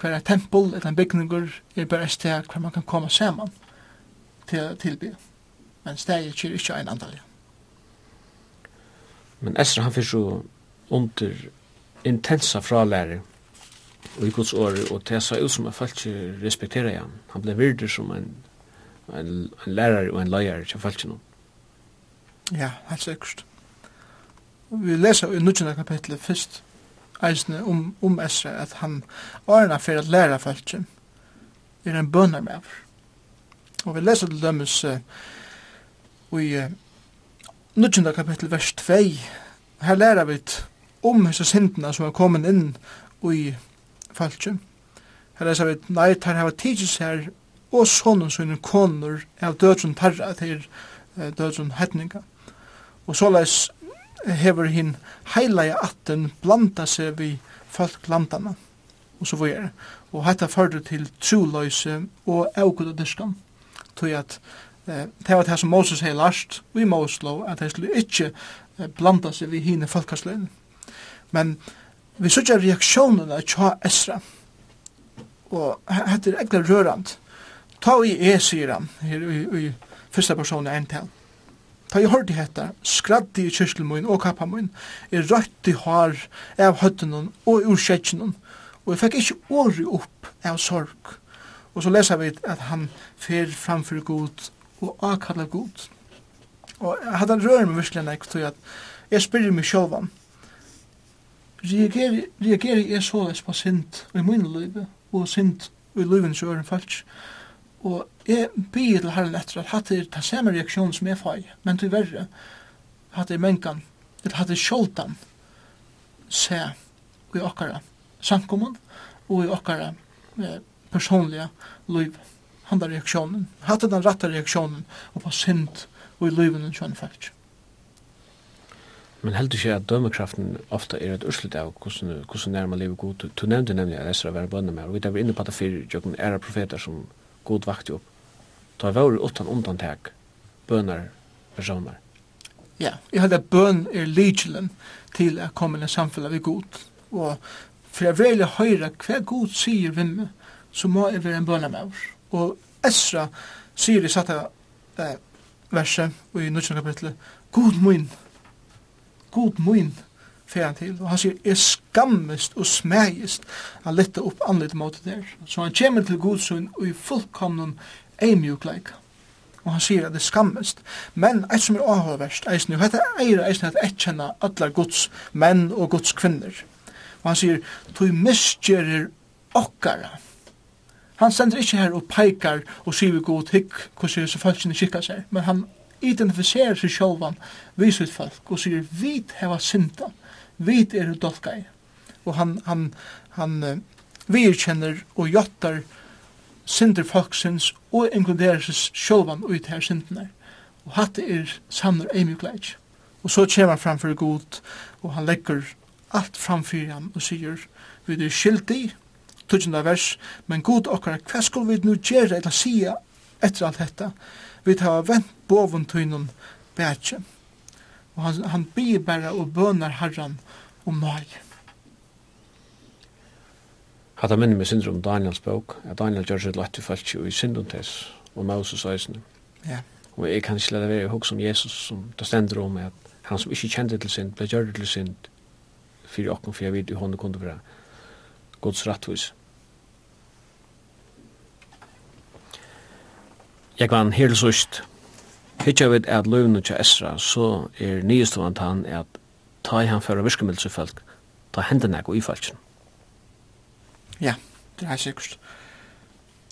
[0.00, 3.52] hver er tempel eller en bygningur er bare et sted hver man kan komme saman
[4.50, 5.14] til tilby
[5.84, 7.22] men stedet kjer ikke en antallig
[9.40, 10.42] Men Esra han fyrir så
[10.90, 11.32] under
[12.04, 13.18] intensa fralæri
[14.22, 17.14] i Guds år, og det sa ut som at folk ikke respekterer han.
[17.32, 18.28] Han ble virder som en,
[19.08, 19.32] en,
[19.66, 21.18] en lærer og en leier, til folk ikke.
[22.52, 23.44] Ja, helt sikkert.
[24.70, 26.62] Vi leser i nødgjende kapitlet først,
[27.22, 29.02] eisne om, om Esra, at han
[29.46, 30.84] årene for at lære falt ikke,
[31.84, 32.60] er en bønner med.
[33.84, 34.98] Og vi leser til dømes uh,
[36.40, 36.70] i uh,
[37.74, 38.94] nødgjende kapitlet vers 2,
[39.80, 40.38] her lærer vi
[41.02, 42.76] om hese sintene som er kommet inn
[43.32, 43.54] i
[44.14, 44.56] falskje.
[45.38, 47.26] Her er vi, nei, tar hava tidsis her,
[47.74, 50.62] og sonen sine koner av dødsen tarra til
[51.16, 52.22] dødsen hetninga.
[53.06, 53.70] Og såleis
[54.24, 54.94] hever hinn
[55.34, 57.34] heilige atten blanda seg vi
[57.68, 58.54] folk landana,
[59.20, 59.70] og så vore.
[60.12, 63.34] Og hetta førte til troløyse og avgud og dyrskan,
[63.96, 64.38] tog at
[64.86, 68.30] eh, det var det som Moses hei last, og i Moslo, at de skulle ikke
[68.98, 70.48] blanda seg vi hinne folkasløyne.
[71.34, 71.56] Men
[72.18, 74.20] vi sørger reaksjonene tja Esra.
[75.54, 77.16] Og hette er egentlig rørand.
[77.82, 79.72] Ta i e, sier han, her i, i
[80.14, 81.10] første person en til.
[81.90, 84.70] Ta i hørte hette, skraddi i kyrselmoen og kappamoin,
[85.12, 86.16] er rødt i har
[86.58, 88.32] av høttenon og ur kjetsjenen,
[88.84, 91.14] og jeg fikk ikke åri opp av sorg.
[91.74, 92.88] Og så leser vi at han
[93.20, 94.48] fer framfor god
[94.84, 95.86] og avkallar god.
[96.80, 100.10] Og jeg hadde rørt meg virkelig nek, tror jeg at jeg spyrir meg sjåvann,
[101.64, 107.04] reagerer, reagerer jeg så på sint i min liv, og sint i livens øren falsk.
[107.84, 111.42] Og jeg byr til herren etter at hatt er den samme reaksjonen som jeg får,
[111.62, 112.26] men til verre,
[113.16, 113.82] hatt er mengan,
[114.24, 115.18] eller hatt er sjoldan,
[116.28, 116.60] se
[117.34, 117.82] i okkara
[118.24, 118.78] sankommun,
[119.28, 119.92] og i okkara
[120.40, 120.60] eh,
[120.92, 121.50] personliga
[121.92, 122.16] liv,
[122.70, 125.86] handa reaksjonen, hatt er den rette reaksjonen, og på sint
[126.18, 127.32] og i livens øren falsk
[129.24, 133.14] men heldur ikke at dømekraften ofta er et urslut av hvordan, hvordan nærmere lever god.
[133.22, 135.54] Du, du nevnte nemlig at Esra var bønne med, og vi tar inne på det
[135.56, 137.06] fyrir jøkken æra profeter som
[137.48, 138.10] god vakti jo opp.
[138.82, 140.10] Da var det utan undantak
[140.68, 141.06] bønner
[141.56, 141.96] personer.
[142.82, 144.68] Ja, jeg heldur bøn er legelen
[145.16, 146.80] til at komme inn i samfunnet ved god.
[147.14, 147.36] Og
[147.94, 150.28] for jeg vil høyre hva god sier vi med,
[150.72, 152.04] så må jeg være en bønne med oss.
[152.34, 153.28] Og Esra
[153.74, 155.16] sier i satt eh,
[155.72, 157.16] verset og i nødvendig kapitlet,
[157.54, 158.10] God min,
[159.34, 159.92] god mun
[160.46, 163.46] fer han til, og han sier, er skammest og smægist
[163.84, 165.24] han lette opp anlitt mot der.
[165.46, 167.78] Så han kommer til godsyn og i fullkomnen
[168.22, 168.92] eimjukleik.
[169.64, 170.82] Og han sier at det er skammest.
[171.14, 175.70] Men eit som er avhåverst, eisen, og dette eier eisen at etkjenna allar gods menn
[175.72, 176.52] og gods kvinner.
[177.22, 177.62] Og han sier,
[177.96, 179.08] tog misgjerir
[179.56, 180.18] okkara.
[181.22, 185.00] Han sender ikkje her og peikar og sier vi god hikk hvordan så folkene kikka
[185.04, 185.64] seg, men han
[186.04, 187.38] identifiserer seg sjálvan
[187.80, 190.10] við sitt folk og sier vit heva synda,
[190.56, 191.64] vit er dolkai.
[192.24, 192.88] Og han, han,
[193.38, 193.82] han
[194.26, 195.82] virkjenner og jottar
[196.64, 200.30] synder folksins og inkluderer seg sjálvan ut her syndene.
[200.84, 202.76] Og hatt er samner eimjukleik.
[203.24, 204.60] Og så kommer han framfor god,
[205.02, 205.62] og han legger
[206.12, 207.56] alt framfor han og sier,
[208.06, 208.94] vi er skyldig,
[209.48, 212.96] tutsjende vers, men god okkar, hva skal vi nu gjøre eller sia
[213.42, 214.10] etter alt dette?
[214.64, 216.30] vi tar vent boven tøynun
[216.76, 217.20] bætje.
[218.14, 220.38] Og han, han byr bare og bønar herran
[220.86, 221.26] om nøy.
[224.14, 228.14] Hatta minni med syndrom Daniels bok, at Daniel gjør seg lett til falsk i syndontes
[228.34, 229.20] og Moses eisne.
[229.68, 229.82] Ja.
[230.16, 232.92] Og jeg kan ikke lade være hos om Jesus, som det stender om at
[233.22, 235.14] han som ikke kjente til synd, ble gjør til synd,
[236.06, 237.58] fyrir okkur fyrir vi i hånden kunne være
[238.60, 239.32] gods rattvis.
[239.32, 239.43] Ja
[243.78, 244.82] Jeg var her til sørst.
[245.60, 249.06] Hittja vid at løvnu til Esra, så er nyestående han at
[249.64, 251.00] ta i han for virkemiddelse folk,
[251.52, 252.56] ta hendene og i falsen.
[254.20, 254.34] Ja,
[254.80, 255.38] det er sikkert.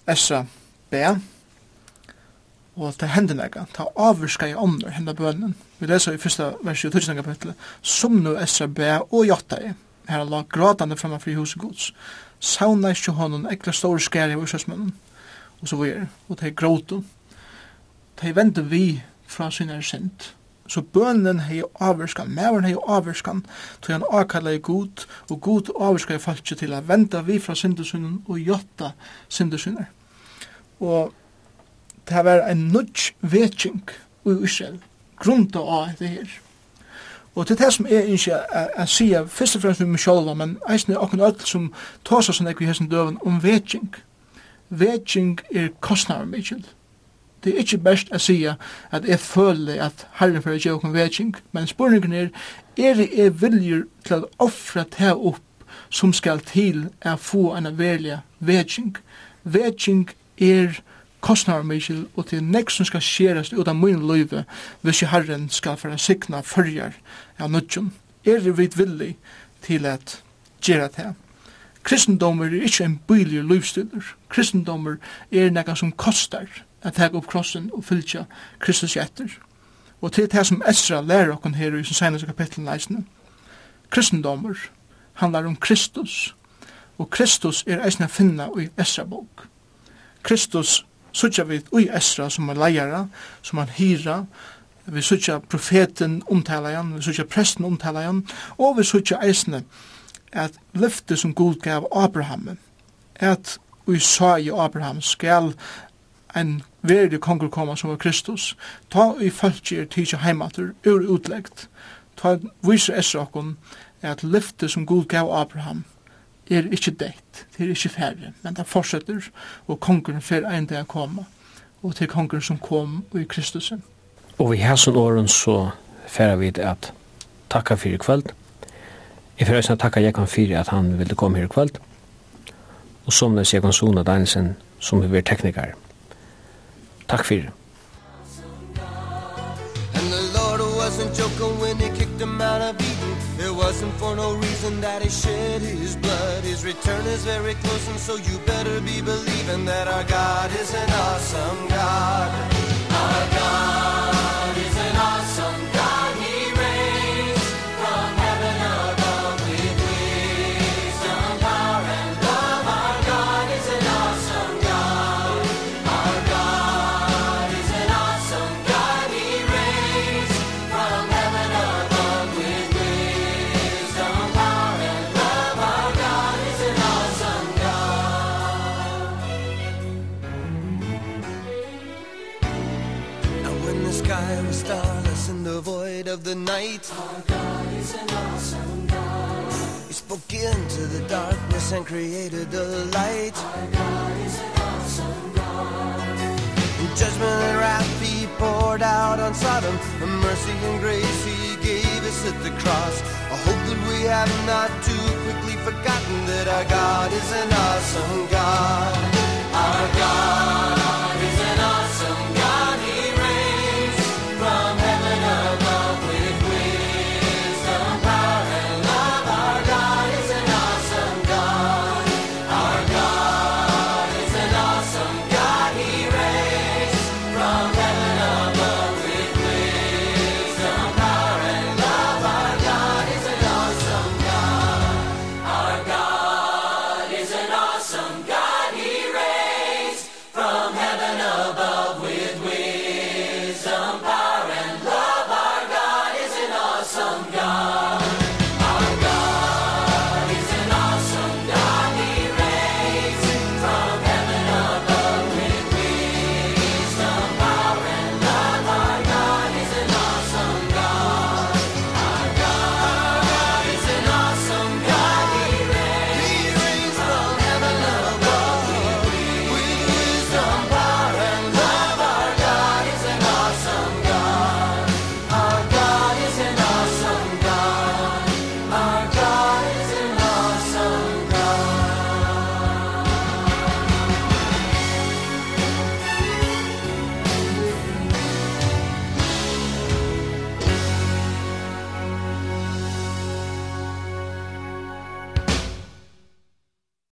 [0.07, 0.45] Esra
[0.91, 1.15] bæ,
[2.77, 5.55] og ta hendene og ta avvirska i ånder hendene bønnen.
[5.79, 9.73] Vi leser i første vers i 2000 kapitlet, som nu Esra bæ og jotta i,
[10.09, 11.93] her la gråtande framme fri hos gods,
[12.41, 14.95] sauna ikke hånden, ekla store skæri i ursøsmønnen
[15.63, 17.03] og så videre, og de gråte.
[18.23, 20.35] De vendte vi fra sin sent.
[20.67, 23.45] Så bønnen hei avverskan, mæveren hei avverskan,
[23.83, 27.55] tog han akalla i god, og god avverskan i falskje til å venda vi fra
[27.59, 28.93] syndesunnen og jotta
[29.29, 29.91] syndesunner.
[30.81, 31.13] Og
[32.09, 33.83] det var en nudge vetjeng
[34.27, 34.79] i Israel,
[35.19, 36.39] grunda av det her.
[37.35, 38.39] Og til det som er ikke
[38.79, 41.69] å si, først og fremst med meg sjálf, men eisne okken akkur öll som
[42.05, 43.89] tåsar sånn ekki hessin døven om vetjeng
[44.73, 46.65] vetsing er kostnader mykjel.
[47.45, 50.95] Det er ikke best å si at jeg føler at herren for å gjøre en
[50.95, 52.29] vetsing, men spurningen er,
[52.79, 55.43] er det jeg viljer til å offre det opp
[55.93, 58.95] som skal til å få en velja vetsing.
[59.43, 60.07] Vetsing
[60.39, 60.79] er
[61.23, 64.45] kostnader mykjel, og til nek som skal skjeres ut av min løyve
[64.83, 66.97] hvis jeg herren skal for å sikna følger
[67.39, 67.93] av nødgjum.
[68.27, 69.17] Er det vidt villig
[69.67, 70.21] til at
[70.63, 71.13] gjøre det
[71.83, 74.15] Kristendommer er ikke en bylig livsstiller.
[74.29, 74.97] Kristendommer
[75.33, 76.47] er nekka som kostar
[76.83, 78.25] at teka opp krossen og fylgja
[78.63, 79.31] Kristus etter.
[80.03, 83.05] Og til det som Esra lærer okkur her i sin senaste kapitlen leisne.
[83.91, 84.55] Kristendommer
[85.15, 86.35] handlar om Kristus,
[86.99, 89.47] og Kristus er eisne finna i Esra bok.
[90.23, 93.07] Kristus sutja vi i Esra som er leiara,
[93.43, 94.25] som er hira,
[94.87, 98.23] vi sutja profeten omtala igjen, vi sutja presten omtala igjen,
[98.59, 99.63] og vi sutja eisne
[100.33, 102.59] at løftet som Gud gav Abraham,
[103.15, 105.55] at vi sa i Abraham skal
[106.37, 108.57] en verdig konger koma som var Kristus,
[108.91, 111.69] ta i falskje er tidsja heimater ur utleggt,
[112.17, 113.57] ta viser esra okkon
[114.03, 115.85] at løftet som Gud gav Abraham
[116.51, 119.31] er ikkje deitt, det er ikkje færre, men det fortsetter,
[119.67, 121.25] og kongeren fer ein dag koma,
[121.83, 123.83] og til kongeren som kom i Kristusen.
[124.39, 125.71] Og vi hæsson åren så
[126.09, 126.93] færa vi at
[127.51, 128.33] takka fyrir kvöld,
[129.43, 131.79] Jeg får også takke Jekon Fyri at han ville komme her i kveld,
[133.07, 135.73] og som det Jekon Sona Danielsen, som vi er tekniker.
[137.09, 137.49] Takk fyrir.
[139.99, 143.15] And the Lord wasn't joking when he kicked him out of Eden.
[143.47, 146.45] It wasn't for no reason that he shed his blood.
[146.45, 150.71] His return is very close and so you better be believing That our God is
[150.83, 152.31] an awesome God.
[153.01, 154.22] Our God.
[183.93, 186.91] the sky we're starless in the void of the night.
[186.97, 189.53] Our God is an awesome God.
[189.89, 192.67] He spoke into the darkness and created the
[192.97, 193.37] light.
[193.37, 196.09] Our God is an awesome God.
[196.81, 199.77] In Judgment and wrath he poured out on Sodom.
[200.03, 202.97] A mercy and grace he gave us at the cross.
[203.35, 208.27] I hope that we have not too quickly forgotten That our God is an awesome
[208.31, 208.97] God.
[209.53, 210.82] Our God